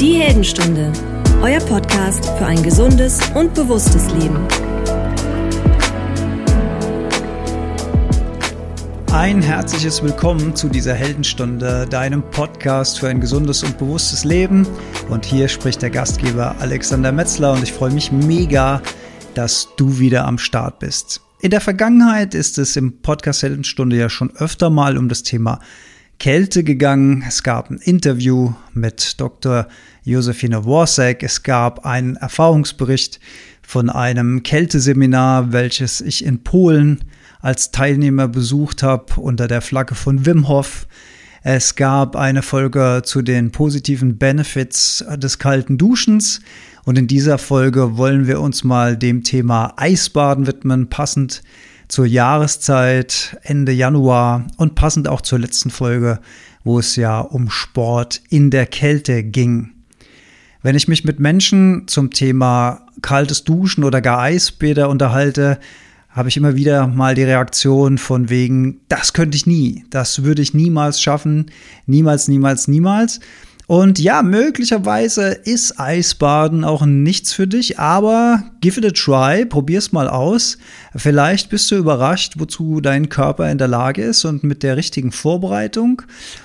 Die 0.00 0.12
Heldenstunde, 0.12 0.92
euer 1.42 1.58
Podcast 1.58 2.24
für 2.24 2.46
ein 2.46 2.62
gesundes 2.62 3.18
und 3.34 3.52
bewusstes 3.54 4.08
Leben. 4.12 4.46
Ein 9.10 9.42
herzliches 9.42 10.00
Willkommen 10.00 10.54
zu 10.54 10.68
dieser 10.68 10.94
Heldenstunde, 10.94 11.88
deinem 11.90 12.22
Podcast 12.30 13.00
für 13.00 13.08
ein 13.08 13.20
gesundes 13.20 13.64
und 13.64 13.76
bewusstes 13.76 14.22
Leben. 14.22 14.68
Und 15.08 15.24
hier 15.26 15.48
spricht 15.48 15.82
der 15.82 15.90
Gastgeber 15.90 16.54
Alexander 16.60 17.10
Metzler 17.10 17.54
und 17.54 17.64
ich 17.64 17.72
freue 17.72 17.90
mich 17.90 18.12
mega, 18.12 18.80
dass 19.34 19.70
du 19.76 19.98
wieder 19.98 20.26
am 20.26 20.38
Start 20.38 20.78
bist. 20.78 21.22
In 21.40 21.50
der 21.50 21.60
Vergangenheit 21.60 22.36
ist 22.36 22.58
es 22.58 22.76
im 22.76 23.02
Podcast 23.02 23.42
Heldenstunde 23.42 23.96
ja 23.96 24.08
schon 24.08 24.30
öfter 24.36 24.70
mal 24.70 24.96
um 24.96 25.08
das 25.08 25.24
Thema 25.24 25.58
Kälte 26.18 26.64
gegangen. 26.64 27.22
Es 27.26 27.44
gab 27.44 27.70
ein 27.70 27.78
Interview 27.78 28.52
mit 28.74 29.20
Dr. 29.20 29.68
Josephine 30.02 30.64
Worsek. 30.64 31.22
Es 31.22 31.44
gab 31.44 31.86
einen 31.86 32.16
Erfahrungsbericht 32.16 33.20
von 33.62 33.88
einem 33.88 34.42
Kälteseminar, 34.42 35.52
welches 35.52 36.00
ich 36.00 36.24
in 36.24 36.42
Polen 36.42 37.04
als 37.40 37.70
Teilnehmer 37.70 38.26
besucht 38.26 38.82
habe 38.82 39.20
unter 39.20 39.46
der 39.46 39.60
Flagge 39.60 39.94
von 39.94 40.26
Wim 40.26 40.48
Hof. 40.48 40.88
Es 41.44 41.76
gab 41.76 42.16
eine 42.16 42.42
Folge 42.42 43.02
zu 43.04 43.22
den 43.22 43.52
positiven 43.52 44.18
Benefits 44.18 45.04
des 45.16 45.38
kalten 45.38 45.78
Duschens. 45.78 46.40
Und 46.84 46.98
in 46.98 47.06
dieser 47.06 47.38
Folge 47.38 47.96
wollen 47.96 48.26
wir 48.26 48.40
uns 48.40 48.64
mal 48.64 48.96
dem 48.96 49.22
Thema 49.22 49.72
Eisbaden 49.76 50.48
widmen, 50.48 50.88
passend 50.88 51.42
zur 51.88 52.06
Jahreszeit 52.06 53.38
Ende 53.42 53.72
Januar 53.72 54.46
und 54.56 54.74
passend 54.74 55.08
auch 55.08 55.22
zur 55.22 55.38
letzten 55.38 55.70
Folge, 55.70 56.20
wo 56.64 56.78
es 56.78 56.96
ja 56.96 57.20
um 57.20 57.50
Sport 57.50 58.20
in 58.28 58.50
der 58.50 58.66
Kälte 58.66 59.22
ging. 59.22 59.72
Wenn 60.62 60.76
ich 60.76 60.88
mich 60.88 61.04
mit 61.04 61.18
Menschen 61.18 61.88
zum 61.88 62.10
Thema 62.10 62.86
kaltes 63.00 63.44
Duschen 63.44 63.84
oder 63.84 64.00
gar 64.00 64.20
Eisbäder 64.20 64.88
unterhalte, 64.88 65.58
habe 66.10 66.28
ich 66.28 66.36
immer 66.36 66.56
wieder 66.56 66.86
mal 66.86 67.14
die 67.14 67.22
Reaktion 67.22 67.96
von 67.96 68.28
wegen, 68.28 68.80
das 68.88 69.12
könnte 69.12 69.36
ich 69.36 69.46
nie, 69.46 69.84
das 69.90 70.24
würde 70.24 70.42
ich 70.42 70.52
niemals 70.52 71.00
schaffen, 71.00 71.50
niemals, 71.86 72.28
niemals, 72.28 72.66
niemals. 72.66 73.20
Und 73.68 73.98
ja, 73.98 74.22
möglicherweise 74.22 75.28
ist 75.28 75.78
Eisbaden 75.78 76.64
auch 76.64 76.86
nichts 76.86 77.34
für 77.34 77.46
dich, 77.46 77.78
aber 77.78 78.42
give 78.62 78.80
it 78.80 78.86
a 78.86 78.90
try, 78.92 79.44
probier's 79.44 79.92
mal 79.92 80.08
aus. 80.08 80.56
Vielleicht 80.96 81.50
bist 81.50 81.70
du 81.70 81.76
überrascht, 81.76 82.36
wozu 82.38 82.80
dein 82.80 83.10
Körper 83.10 83.50
in 83.50 83.58
der 83.58 83.68
Lage 83.68 84.02
ist 84.02 84.24
und 84.24 84.42
mit 84.42 84.62
der 84.62 84.78
richtigen 84.78 85.12
Vorbereitung 85.12 86.00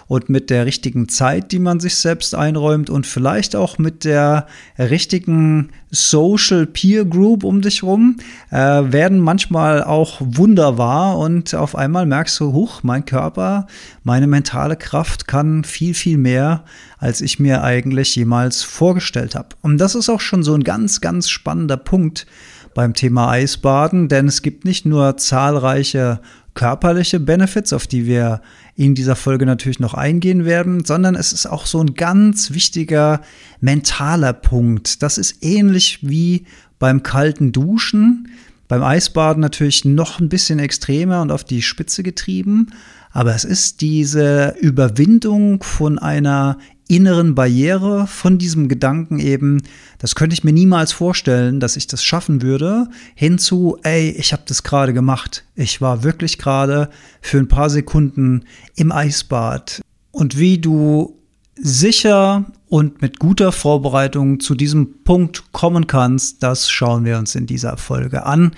und 0.08 0.28
mit 0.28 0.50
der 0.50 0.66
richtigen 0.66 1.08
Zeit, 1.08 1.54
die 1.54 1.60
man 1.60 1.80
sich 1.80 1.96
selbst 1.96 2.36
einräumt 2.36 2.90
und 2.90 3.08
vielleicht 3.08 3.56
auch 3.56 3.78
mit 3.78 4.04
der 4.04 4.46
richtigen 4.78 5.70
Social 5.92 6.66
Peer 6.66 7.06
Group 7.06 7.44
um 7.44 7.62
dich 7.62 7.84
rum, 7.84 8.18
äh, 8.52 8.58
werden 8.58 9.20
manchmal 9.20 9.84
auch 9.84 10.20
wunderbar 10.20 11.18
und 11.20 11.56
auf 11.56 11.76
einmal 11.76 12.06
merkst 12.06 12.40
du, 12.40 12.52
huch, 12.52 12.84
mein 12.84 13.06
Körper, 13.06 13.68
meine 14.04 14.28
mentale 14.28 14.76
Kraft 14.76 15.28
kann 15.28 15.64
viel, 15.64 15.94
viel 15.94 16.18
mehr, 16.18 16.66
als 17.04 17.20
ich 17.20 17.38
mir 17.38 17.66
eigentlich 17.66 18.16
jemals 18.16 18.64
vorgestellt 18.64 19.36
habe. 19.36 19.50
Und 19.62 19.78
das 19.78 19.94
ist 19.94 20.08
auch 20.08 20.22
schon 20.22 20.42
so 20.42 20.54
ein 20.54 20.64
ganz, 20.64 21.02
ganz 21.02 21.28
spannender 21.28 21.76
Punkt 21.76 22.26
beim 22.74 22.94
Thema 22.94 23.30
Eisbaden, 23.30 24.08
denn 24.08 24.30
es 24.30 24.42
gibt 24.42 24.64
nicht 24.64 24.86
nur 24.86 25.18
zahlreiche 25.18 26.22
körperliche 26.54 27.20
Benefits, 27.20 27.74
auf 27.74 27.88
die 27.88 28.06
wir 28.06 28.42
in 28.78 28.96
dieser 28.96 29.18
Folge 29.18 29.46
natürlich 29.46 29.82
noch 29.82 29.96
eingehen 29.96 30.46
werden, 30.46 30.86
sondern 30.86 31.16
es 31.16 31.34
ist 31.34 31.46
auch 31.46 31.66
so 31.66 31.82
ein 31.82 31.94
ganz 31.94 32.52
wichtiger 32.54 33.20
mentaler 33.60 34.32
Punkt. 34.32 35.04
Das 35.04 35.18
ist 35.18 35.44
ähnlich 35.44 36.00
wie 36.04 36.46
beim 36.80 37.04
kalten 37.04 37.52
Duschen, 37.52 38.30
beim 38.70 38.82
Eisbaden 38.82 39.42
natürlich 39.42 39.84
noch 39.84 40.22
ein 40.22 40.30
bisschen 40.30 40.58
extremer 40.58 41.22
und 41.22 41.32
auf 41.32 41.44
die 41.44 41.62
Spitze 41.64 42.02
getrieben, 42.02 42.68
aber 43.14 43.36
es 43.36 43.44
ist 43.44 43.82
diese 43.82 44.56
Überwindung 44.60 45.62
von 45.62 46.00
einer 46.00 46.58
inneren 46.88 47.36
Barriere 47.36 48.08
von 48.08 48.38
diesem 48.38 48.68
Gedanken 48.68 49.20
eben, 49.20 49.62
das 50.00 50.16
könnte 50.16 50.34
ich 50.34 50.44
mir 50.44 50.54
niemals 50.54 50.92
vorstellen, 50.92 51.60
dass 51.60 51.78
ich 51.78 51.88
das 51.88 52.04
schaffen 52.04 52.42
würde, 52.42 52.88
hinzu, 53.16 53.78
ey, 53.84 54.12
ich 54.12 54.34
habe 54.34 54.44
das 54.46 54.64
gerade 54.64 54.94
gemacht. 54.94 55.46
Ich 55.56 55.82
war 55.82 56.04
wirklich 56.04 56.38
gerade 56.38 56.90
für 57.22 57.38
ein 57.38 57.48
paar 57.48 57.70
Sekunden 57.70 58.44
im 58.76 58.92
Eisbad. 58.92 59.82
Und 60.12 60.38
wie 60.38 60.60
du 60.60 61.18
sicher 61.56 62.46
und 62.68 63.02
mit 63.02 63.20
guter 63.20 63.52
Vorbereitung 63.52 64.40
zu 64.40 64.56
diesem 64.56 65.04
Punkt 65.04 65.52
kommen 65.52 65.88
kannst, 65.88 66.44
das 66.44 66.70
schauen 66.70 67.06
wir 67.06 67.18
uns 67.18 67.36
in 67.36 67.46
dieser 67.46 67.78
Folge 67.78 68.26
an. 68.26 68.52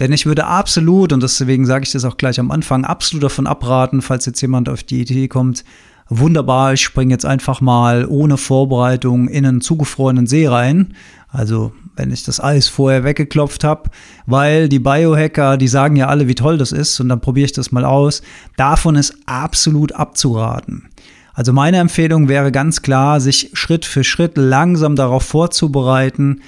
Denn 0.00 0.12
ich 0.12 0.24
würde 0.24 0.46
absolut, 0.46 1.12
und 1.12 1.22
deswegen 1.22 1.66
sage 1.66 1.84
ich 1.84 1.92
das 1.92 2.04
auch 2.04 2.16
gleich 2.16 2.40
am 2.40 2.50
Anfang, 2.50 2.84
absolut 2.84 3.22
davon 3.22 3.46
abraten, 3.46 4.00
falls 4.00 4.24
jetzt 4.26 4.40
jemand 4.40 4.68
auf 4.68 4.82
die 4.82 5.02
Idee 5.02 5.28
kommt, 5.28 5.62
wunderbar, 6.10 6.74
ich 6.74 6.82
springe 6.82 7.14
jetzt 7.14 7.24
einfach 7.24 7.60
mal 7.60 8.06
ohne 8.06 8.36
Vorbereitung 8.36 9.28
in 9.28 9.46
einen 9.46 9.60
zugefrorenen 9.60 10.26
See 10.26 10.46
rein. 10.46 10.94
Also 11.28 11.72
wenn 11.96 12.12
ich 12.12 12.24
das 12.24 12.40
Eis 12.40 12.68
vorher 12.68 13.04
weggeklopft 13.04 13.64
habe, 13.64 13.90
weil 14.26 14.68
die 14.68 14.78
Biohacker, 14.78 15.56
die 15.56 15.68
sagen 15.68 15.96
ja 15.96 16.08
alle, 16.08 16.28
wie 16.28 16.34
toll 16.34 16.58
das 16.58 16.72
ist 16.72 16.98
und 17.00 17.08
dann 17.08 17.20
probiere 17.20 17.46
ich 17.46 17.52
das 17.52 17.72
mal 17.72 17.84
aus. 17.84 18.22
Davon 18.56 18.96
ist 18.96 19.14
absolut 19.26 19.92
abzuraten. 19.92 20.88
Also 21.32 21.52
meine 21.52 21.78
Empfehlung 21.78 22.28
wäre 22.28 22.52
ganz 22.52 22.82
klar, 22.82 23.20
sich 23.20 23.50
Schritt 23.54 23.84
für 23.84 24.04
Schritt 24.04 24.36
langsam 24.36 24.96
darauf 24.96 25.22
vorzubereiten. 25.22 26.40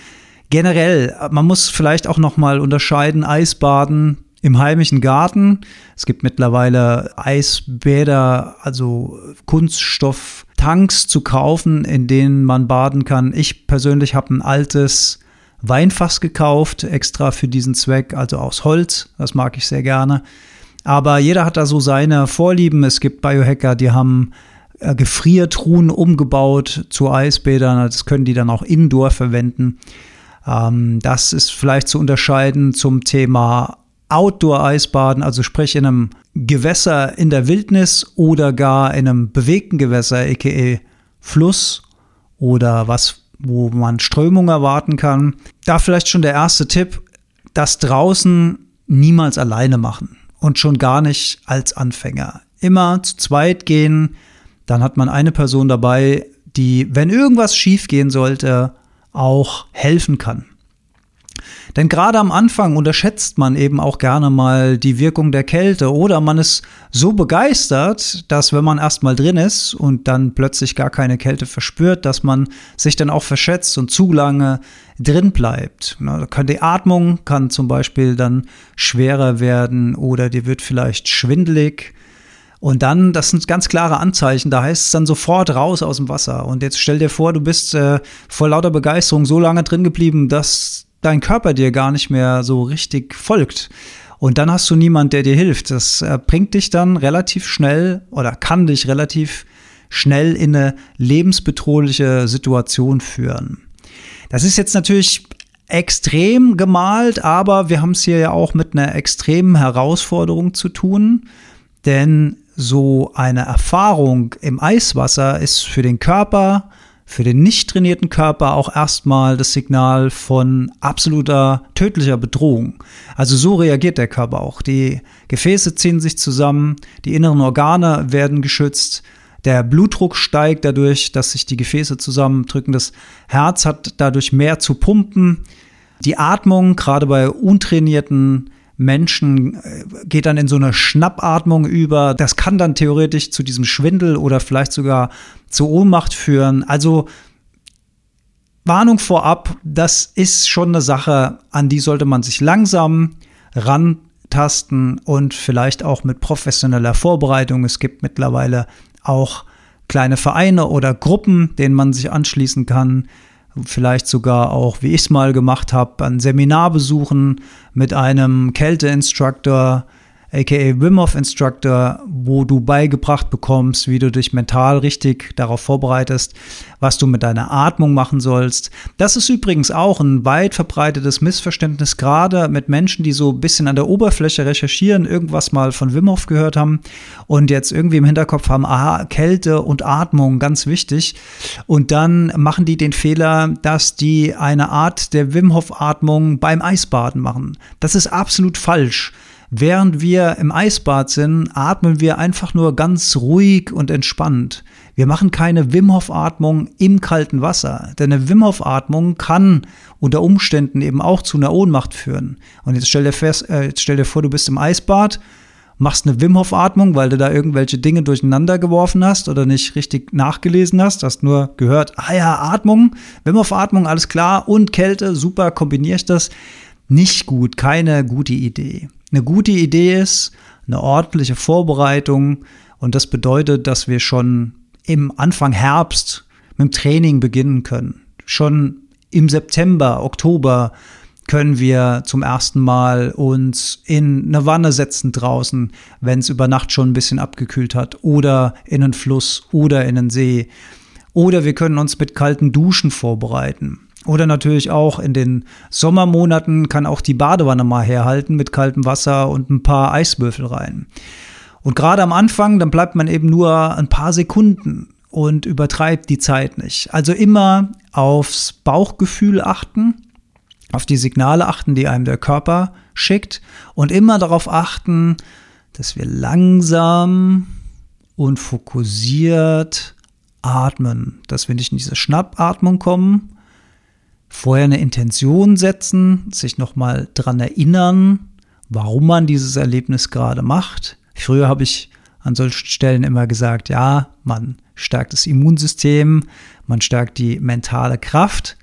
Generell, 0.50 1.14
man 1.30 1.46
muss 1.46 1.68
vielleicht 1.68 2.06
auch 2.06 2.18
noch 2.18 2.36
mal 2.36 2.60
unterscheiden 2.60 3.24
Eisbaden 3.24 4.18
im 4.42 4.58
heimischen 4.58 5.00
Garten. 5.00 5.60
Es 5.96 6.04
gibt 6.04 6.22
mittlerweile 6.22 7.16
Eisbäder, 7.16 8.56
also 8.60 9.18
Kunststofftanks 9.46 11.06
zu 11.06 11.22
kaufen, 11.22 11.84
in 11.84 12.08
denen 12.08 12.44
man 12.44 12.66
baden 12.66 13.04
kann. 13.04 13.32
Ich 13.34 13.66
persönlich 13.66 14.14
habe 14.14 14.34
ein 14.34 14.42
altes 14.42 15.20
Weinfass 15.62 16.20
gekauft, 16.20 16.82
extra 16.82 17.30
für 17.30 17.46
diesen 17.46 17.74
Zweck, 17.74 18.14
also 18.14 18.38
aus 18.38 18.64
Holz. 18.64 19.10
Das 19.16 19.34
mag 19.34 19.56
ich 19.56 19.66
sehr 19.66 19.84
gerne. 19.84 20.24
Aber 20.84 21.18
jeder 21.18 21.44
hat 21.44 21.56
da 21.56 21.64
so 21.64 21.78
seine 21.78 22.26
Vorlieben. 22.26 22.82
Es 22.82 22.98
gibt 22.98 23.22
Biohacker, 23.22 23.76
die 23.76 23.92
haben 23.92 24.32
äh, 24.80 24.96
Gefriertruhen 24.96 25.90
umgebaut 25.90 26.86
zu 26.90 27.08
Eisbädern. 27.12 27.86
Das 27.86 28.04
können 28.04 28.24
die 28.24 28.34
dann 28.34 28.50
auch 28.50 28.62
indoor 28.62 29.12
verwenden. 29.12 29.78
Ähm, 30.44 30.98
das 31.00 31.32
ist 31.32 31.52
vielleicht 31.52 31.86
zu 31.86 32.00
unterscheiden 32.00 32.74
zum 32.74 33.04
Thema 33.04 33.78
Outdoor-Eisbaden, 34.12 35.22
also 35.22 35.42
sprich 35.42 35.74
in 35.74 35.86
einem 35.86 36.10
Gewässer 36.34 37.16
in 37.18 37.30
der 37.30 37.48
Wildnis 37.48 38.12
oder 38.16 38.52
gar 38.52 38.94
in 38.94 39.08
einem 39.08 39.32
bewegten 39.32 39.78
Gewässer, 39.78 40.18
aka 40.18 40.80
Fluss 41.20 41.82
oder 42.38 42.88
was, 42.88 43.22
wo 43.38 43.70
man 43.70 44.00
Strömung 44.00 44.48
erwarten 44.48 44.96
kann. 44.96 45.36
Da 45.64 45.78
vielleicht 45.78 46.08
schon 46.08 46.22
der 46.22 46.32
erste 46.32 46.68
Tipp, 46.68 47.00
das 47.54 47.78
draußen 47.78 48.58
niemals 48.86 49.38
alleine 49.38 49.78
machen 49.78 50.16
und 50.38 50.58
schon 50.58 50.78
gar 50.78 51.00
nicht 51.00 51.40
als 51.46 51.76
Anfänger. 51.76 52.42
Immer 52.60 53.02
zu 53.02 53.16
zweit 53.16 53.66
gehen, 53.66 54.16
dann 54.66 54.82
hat 54.82 54.96
man 54.96 55.08
eine 55.08 55.32
Person 55.32 55.68
dabei, 55.68 56.26
die, 56.56 56.88
wenn 56.94 57.10
irgendwas 57.10 57.56
schief 57.56 57.88
gehen 57.88 58.10
sollte, 58.10 58.74
auch 59.12 59.66
helfen 59.72 60.18
kann. 60.18 60.46
Denn 61.76 61.88
gerade 61.88 62.18
am 62.18 62.32
Anfang 62.32 62.76
unterschätzt 62.76 63.38
man 63.38 63.56
eben 63.56 63.80
auch 63.80 63.98
gerne 63.98 64.30
mal 64.30 64.78
die 64.78 64.98
Wirkung 64.98 65.32
der 65.32 65.44
Kälte 65.44 65.92
oder 65.92 66.20
man 66.20 66.38
ist 66.38 66.62
so 66.90 67.12
begeistert, 67.12 68.30
dass 68.30 68.52
wenn 68.52 68.64
man 68.64 68.78
erstmal 68.78 69.16
drin 69.16 69.36
ist 69.36 69.74
und 69.74 70.08
dann 70.08 70.34
plötzlich 70.34 70.74
gar 70.74 70.90
keine 70.90 71.18
Kälte 71.18 71.46
verspürt, 71.46 72.04
dass 72.04 72.22
man 72.22 72.48
sich 72.76 72.96
dann 72.96 73.10
auch 73.10 73.22
verschätzt 73.22 73.78
und 73.78 73.90
zu 73.90 74.12
lange 74.12 74.60
drin 74.98 75.32
bleibt. 75.32 75.98
Die 76.44 76.62
Atmung 76.62 77.20
kann 77.24 77.50
zum 77.50 77.68
Beispiel 77.68 78.16
dann 78.16 78.46
schwerer 78.76 79.40
werden 79.40 79.94
oder 79.94 80.28
dir 80.28 80.46
wird 80.46 80.62
vielleicht 80.62 81.08
schwindelig. 81.08 81.94
Und 82.60 82.84
dann, 82.84 83.12
das 83.12 83.30
sind 83.30 83.48
ganz 83.48 83.68
klare 83.68 83.96
Anzeichen, 83.96 84.48
da 84.48 84.62
heißt 84.62 84.86
es 84.86 84.90
dann 84.92 85.04
sofort 85.04 85.50
raus 85.50 85.82
aus 85.82 85.96
dem 85.96 86.08
Wasser. 86.08 86.46
Und 86.46 86.62
jetzt 86.62 86.78
stell 86.78 87.00
dir 87.00 87.10
vor, 87.10 87.32
du 87.32 87.40
bist 87.40 87.74
äh, 87.74 87.98
vor 88.28 88.48
lauter 88.48 88.70
Begeisterung 88.70 89.26
so 89.26 89.40
lange 89.40 89.64
drin 89.64 89.82
geblieben, 89.82 90.28
dass 90.28 90.86
dein 91.02 91.20
Körper 91.20 91.52
dir 91.52 91.70
gar 91.70 91.90
nicht 91.90 92.08
mehr 92.08 92.42
so 92.42 92.62
richtig 92.62 93.14
folgt. 93.14 93.68
Und 94.18 94.38
dann 94.38 94.50
hast 94.50 94.70
du 94.70 94.76
niemand, 94.76 95.12
der 95.12 95.22
dir 95.22 95.34
hilft. 95.34 95.70
Das 95.70 96.00
äh, 96.00 96.18
bringt 96.24 96.54
dich 96.54 96.70
dann 96.70 96.96
relativ 96.96 97.46
schnell 97.46 98.02
oder 98.10 98.32
kann 98.32 98.66
dich 98.66 98.88
relativ 98.88 99.44
schnell 99.90 100.34
in 100.34 100.56
eine 100.56 100.76
lebensbedrohliche 100.96 102.26
Situation 102.28 103.00
führen. 103.00 103.58
Das 104.30 104.44
ist 104.44 104.56
jetzt 104.56 104.74
natürlich 104.74 105.26
extrem 105.68 106.56
gemalt, 106.56 107.24
aber 107.24 107.68
wir 107.68 107.82
haben 107.82 107.90
es 107.90 108.02
hier 108.02 108.18
ja 108.18 108.30
auch 108.30 108.54
mit 108.54 108.74
einer 108.74 108.94
extremen 108.94 109.56
Herausforderung 109.56 110.54
zu 110.54 110.68
tun, 110.68 111.28
denn 111.84 112.36
so 112.56 113.12
eine 113.14 113.40
Erfahrung 113.40 114.34
im 114.40 114.62
Eiswasser 114.62 115.40
ist 115.40 115.62
für 115.66 115.82
den 115.82 115.98
Körper 115.98 116.70
für 117.12 117.24
den 117.24 117.42
nicht 117.42 117.68
trainierten 117.68 118.08
Körper 118.08 118.54
auch 118.54 118.74
erstmal 118.74 119.36
das 119.36 119.52
Signal 119.52 120.08
von 120.08 120.72
absoluter 120.80 121.62
tödlicher 121.74 122.16
Bedrohung. 122.16 122.82
Also 123.16 123.36
so 123.36 123.56
reagiert 123.56 123.98
der 123.98 124.08
Körper 124.08 124.40
auch. 124.40 124.62
Die 124.62 125.02
Gefäße 125.28 125.74
ziehen 125.74 126.00
sich 126.00 126.16
zusammen, 126.16 126.76
die 127.04 127.14
inneren 127.14 127.42
Organe 127.42 128.06
werden 128.08 128.40
geschützt, 128.40 129.02
der 129.44 129.62
Blutdruck 129.62 130.16
steigt 130.16 130.64
dadurch, 130.64 131.12
dass 131.12 131.32
sich 131.32 131.44
die 131.44 131.56
Gefäße 131.56 131.98
zusammendrücken, 131.98 132.72
das 132.72 132.92
Herz 133.28 133.66
hat 133.66 133.94
dadurch 133.96 134.32
mehr 134.32 134.58
zu 134.60 134.76
pumpen. 134.76 135.42
Die 136.04 136.16
Atmung, 136.16 136.76
gerade 136.76 137.06
bei 137.06 137.28
untrainierten 137.28 138.50
Menschen 138.82 139.54
äh, 139.54 139.84
geht 140.04 140.26
dann 140.26 140.36
in 140.36 140.48
so 140.48 140.56
eine 140.56 140.72
Schnappatmung 140.72 141.66
über. 141.66 142.14
Das 142.14 142.36
kann 142.36 142.58
dann 142.58 142.74
theoretisch 142.74 143.30
zu 143.30 143.42
diesem 143.42 143.64
Schwindel 143.64 144.16
oder 144.16 144.40
vielleicht 144.40 144.72
sogar 144.72 145.10
zu 145.48 145.68
Ohnmacht 145.68 146.14
führen. 146.14 146.64
Also 146.64 147.08
Warnung 148.64 148.98
vorab, 148.98 149.56
das 149.64 150.04
ist 150.14 150.48
schon 150.48 150.68
eine 150.68 150.80
Sache, 150.80 151.38
an 151.50 151.68
die 151.68 151.80
sollte 151.80 152.04
man 152.04 152.22
sich 152.22 152.40
langsam 152.40 153.16
rantasten 153.54 155.00
und 155.00 155.34
vielleicht 155.34 155.82
auch 155.82 156.04
mit 156.04 156.20
professioneller 156.20 156.94
Vorbereitung. 156.94 157.64
Es 157.64 157.80
gibt 157.80 158.02
mittlerweile 158.02 158.66
auch 159.02 159.44
kleine 159.88 160.16
Vereine 160.16 160.68
oder 160.68 160.94
Gruppen, 160.94 161.56
denen 161.56 161.74
man 161.74 161.92
sich 161.92 162.12
anschließen 162.12 162.66
kann, 162.66 163.08
vielleicht 163.64 164.06
sogar 164.06 164.52
auch, 164.52 164.78
wie 164.80 164.94
ich 164.94 165.02
es 165.02 165.10
mal 165.10 165.32
gemacht 165.32 165.72
habe, 165.72 166.04
ein 166.04 166.20
Seminar 166.20 166.70
besuchen 166.70 167.40
mit 167.74 167.92
einem 167.92 168.52
Kälte-Instructor, 168.52 169.84
aka 170.32 170.80
Wim 170.80 170.98
Hof 170.98 171.14
Instructor, 171.14 172.00
wo 172.06 172.44
du 172.44 172.60
beigebracht 172.60 173.28
bekommst, 173.28 173.86
wie 173.86 173.98
du 173.98 174.10
dich 174.10 174.32
mental 174.32 174.78
richtig 174.78 175.36
darauf 175.36 175.60
vorbereitest, 175.60 176.32
was 176.80 176.96
du 176.96 177.06
mit 177.06 177.22
deiner 177.22 177.52
Atmung 177.52 177.92
machen 177.92 178.18
sollst. 178.18 178.70
Das 178.96 179.16
ist 179.16 179.28
übrigens 179.28 179.70
auch 179.70 180.00
ein 180.00 180.24
weit 180.24 180.54
verbreitetes 180.54 181.20
Missverständnis, 181.20 181.98
gerade 181.98 182.48
mit 182.48 182.70
Menschen, 182.70 183.02
die 183.02 183.12
so 183.12 183.32
ein 183.32 183.40
bisschen 183.40 183.68
an 183.68 183.76
der 183.76 183.88
Oberfläche 183.88 184.46
recherchieren, 184.46 185.04
irgendwas 185.04 185.52
mal 185.52 185.70
von 185.70 185.92
Wim 185.92 186.08
Hof 186.08 186.24
gehört 186.24 186.56
haben 186.56 186.80
und 187.26 187.50
jetzt 187.50 187.70
irgendwie 187.70 187.98
im 187.98 188.04
Hinterkopf 188.06 188.48
haben, 188.48 188.64
aha, 188.64 189.04
Kälte 189.04 189.60
und 189.60 189.84
Atmung, 189.84 190.38
ganz 190.38 190.66
wichtig. 190.66 191.14
Und 191.66 191.90
dann 191.90 192.32
machen 192.36 192.64
die 192.64 192.78
den 192.78 192.92
Fehler, 192.92 193.48
dass 193.60 193.96
die 193.96 194.34
eine 194.34 194.70
Art 194.70 195.12
der 195.12 195.34
Wim 195.34 195.52
Hof 195.52 195.80
Atmung 195.80 196.38
beim 196.38 196.62
Eisbaden 196.62 197.20
machen. 197.20 197.58
Das 197.80 197.94
ist 197.94 198.06
absolut 198.06 198.56
falsch. 198.56 199.12
Während 199.54 200.00
wir 200.00 200.38
im 200.38 200.50
Eisbad 200.50 201.10
sind, 201.10 201.50
atmen 201.52 202.00
wir 202.00 202.16
einfach 202.16 202.54
nur 202.54 202.74
ganz 202.74 203.18
ruhig 203.18 203.70
und 203.70 203.90
entspannt. 203.90 204.64
Wir 204.94 205.04
machen 205.04 205.30
keine 205.30 205.74
Wim 205.74 205.92
Hof 205.92 206.10
Atmung 206.10 206.70
im 206.78 207.02
kalten 207.02 207.42
Wasser, 207.42 207.92
denn 207.98 208.14
eine 208.14 208.30
Wim 208.30 208.42
Hof 208.42 208.64
Atmung 208.64 209.18
kann 209.18 209.66
unter 210.00 210.22
Umständen 210.22 210.80
eben 210.80 211.02
auch 211.02 211.20
zu 211.20 211.36
einer 211.36 211.52
Ohnmacht 211.52 211.92
führen. 211.92 212.38
Und 212.64 212.76
jetzt 212.76 212.88
stell 212.88 213.04
dir 213.04 213.12
fest, 213.12 213.50
äh, 213.50 213.64
jetzt 213.64 213.82
stell 213.82 213.98
dir 213.98 214.06
vor, 214.06 214.22
du 214.22 214.30
bist 214.30 214.48
im 214.48 214.56
Eisbad, 214.56 215.20
machst 215.76 216.06
eine 216.06 216.18
Wim 216.18 216.38
Hof 216.38 216.54
Atmung, 216.54 216.94
weil 216.94 217.10
du 217.10 217.18
da 217.18 217.30
irgendwelche 217.30 217.76
Dinge 217.76 218.02
durcheinander 218.02 218.58
geworfen 218.58 219.04
hast 219.04 219.28
oder 219.28 219.44
nicht 219.44 219.76
richtig 219.76 220.14
nachgelesen 220.14 220.80
hast, 220.80 221.02
hast 221.02 221.22
nur 221.22 221.52
gehört, 221.58 221.92
ah 221.98 222.14
ja, 222.14 222.38
Atmung, 222.40 222.96
Wim 223.24 223.36
Hof 223.36 223.52
Atmung, 223.52 223.86
alles 223.86 224.08
klar 224.08 224.48
und 224.48 224.72
Kälte, 224.72 225.14
super, 225.14 225.50
kombiniere 225.50 225.96
ich 225.96 226.06
das. 226.06 226.30
Nicht 226.88 227.26
gut, 227.26 227.58
keine 227.58 228.02
gute 228.02 228.32
Idee 228.32 228.88
eine 229.12 229.22
gute 229.22 229.52
Idee 229.52 230.00
ist, 230.00 230.32
eine 230.66 230.80
ordentliche 230.80 231.36
Vorbereitung. 231.36 232.44
Und 232.78 232.94
das 232.94 233.06
bedeutet, 233.06 233.66
dass 233.66 233.88
wir 233.88 234.00
schon 234.00 234.54
im 234.84 235.12
Anfang 235.16 235.52
Herbst 235.52 236.24
mit 236.56 236.68
dem 236.68 236.70
Training 236.72 237.20
beginnen 237.20 237.62
können. 237.62 238.02
Schon 238.24 238.78
im 239.10 239.28
September, 239.28 240.02
Oktober 240.02 240.72
können 241.28 241.58
wir 241.58 242.02
zum 242.04 242.22
ersten 242.22 242.60
Mal 242.60 243.12
uns 243.12 243.82
in 243.84 244.26
eine 244.26 244.44
Wanne 244.44 244.72
setzen 244.72 245.12
draußen, 245.12 245.72
wenn 246.00 246.18
es 246.18 246.28
über 246.28 246.48
Nacht 246.48 246.72
schon 246.72 246.90
ein 246.90 246.94
bisschen 246.94 247.18
abgekühlt 247.18 247.74
hat, 247.74 248.02
oder 248.02 248.54
in 248.64 248.82
einen 248.82 248.92
Fluss 248.92 249.46
oder 249.52 249.84
in 249.84 249.96
einen 249.96 250.10
See. 250.10 250.48
Oder 251.12 251.44
wir 251.44 251.54
können 251.54 251.78
uns 251.78 251.98
mit 251.98 252.14
kalten 252.14 252.52
Duschen 252.52 252.90
vorbereiten. 252.90 253.80
Oder 254.04 254.26
natürlich 254.26 254.70
auch 254.70 254.98
in 254.98 255.12
den 255.12 255.44
Sommermonaten 255.70 256.68
kann 256.68 256.86
auch 256.86 257.00
die 257.00 257.14
Badewanne 257.14 257.64
mal 257.64 257.84
herhalten 257.84 258.34
mit 258.34 258.52
kaltem 258.52 258.84
Wasser 258.84 259.28
und 259.28 259.48
ein 259.50 259.62
paar 259.62 259.92
Eiswürfel 259.92 260.46
rein. 260.46 260.86
Und 261.62 261.76
gerade 261.76 262.02
am 262.02 262.12
Anfang, 262.12 262.58
dann 262.58 262.70
bleibt 262.70 262.96
man 262.96 263.06
eben 263.06 263.28
nur 263.28 263.76
ein 263.76 263.88
paar 263.88 264.12
Sekunden 264.12 264.88
und 265.10 265.46
übertreibt 265.46 266.08
die 266.08 266.18
Zeit 266.18 266.58
nicht. 266.58 266.92
Also 266.92 267.12
immer 267.12 267.70
aufs 267.92 268.52
Bauchgefühl 268.52 269.40
achten, 269.40 269.94
auf 270.72 270.86
die 270.86 270.96
Signale 270.96 271.46
achten, 271.46 271.74
die 271.74 271.86
einem 271.86 272.04
der 272.04 272.16
Körper 272.16 272.72
schickt 272.94 273.40
und 273.74 273.92
immer 273.92 274.18
darauf 274.18 274.50
achten, 274.50 275.16
dass 275.74 275.96
wir 275.96 276.06
langsam 276.06 277.46
und 278.16 278.38
fokussiert 278.38 279.94
atmen, 280.42 281.20
dass 281.28 281.46
wir 281.46 281.54
nicht 281.54 281.72
in 281.72 281.78
diese 281.78 281.94
Schnappatmung 281.94 282.78
kommen, 282.78 283.36
vorher 284.32 284.64
eine 284.64 284.80
Intention 284.80 285.56
setzen, 285.56 286.24
sich 286.32 286.58
nochmal 286.58 287.08
dran 287.14 287.38
erinnern, 287.38 288.30
warum 288.70 289.06
man 289.06 289.26
dieses 289.26 289.56
Erlebnis 289.56 290.08
gerade 290.08 290.42
macht. 290.42 290.96
Früher 291.14 291.48
habe 291.48 291.62
ich 291.62 291.90
an 292.20 292.34
solchen 292.34 292.66
Stellen 292.66 293.04
immer 293.04 293.26
gesagt, 293.26 293.68
ja, 293.68 294.08
man 294.24 294.56
stärkt 294.74 295.12
das 295.12 295.26
Immunsystem, 295.26 296.24
man 296.66 296.80
stärkt 296.80 297.18
die 297.18 297.40
mentale 297.40 297.98
Kraft, 297.98 298.56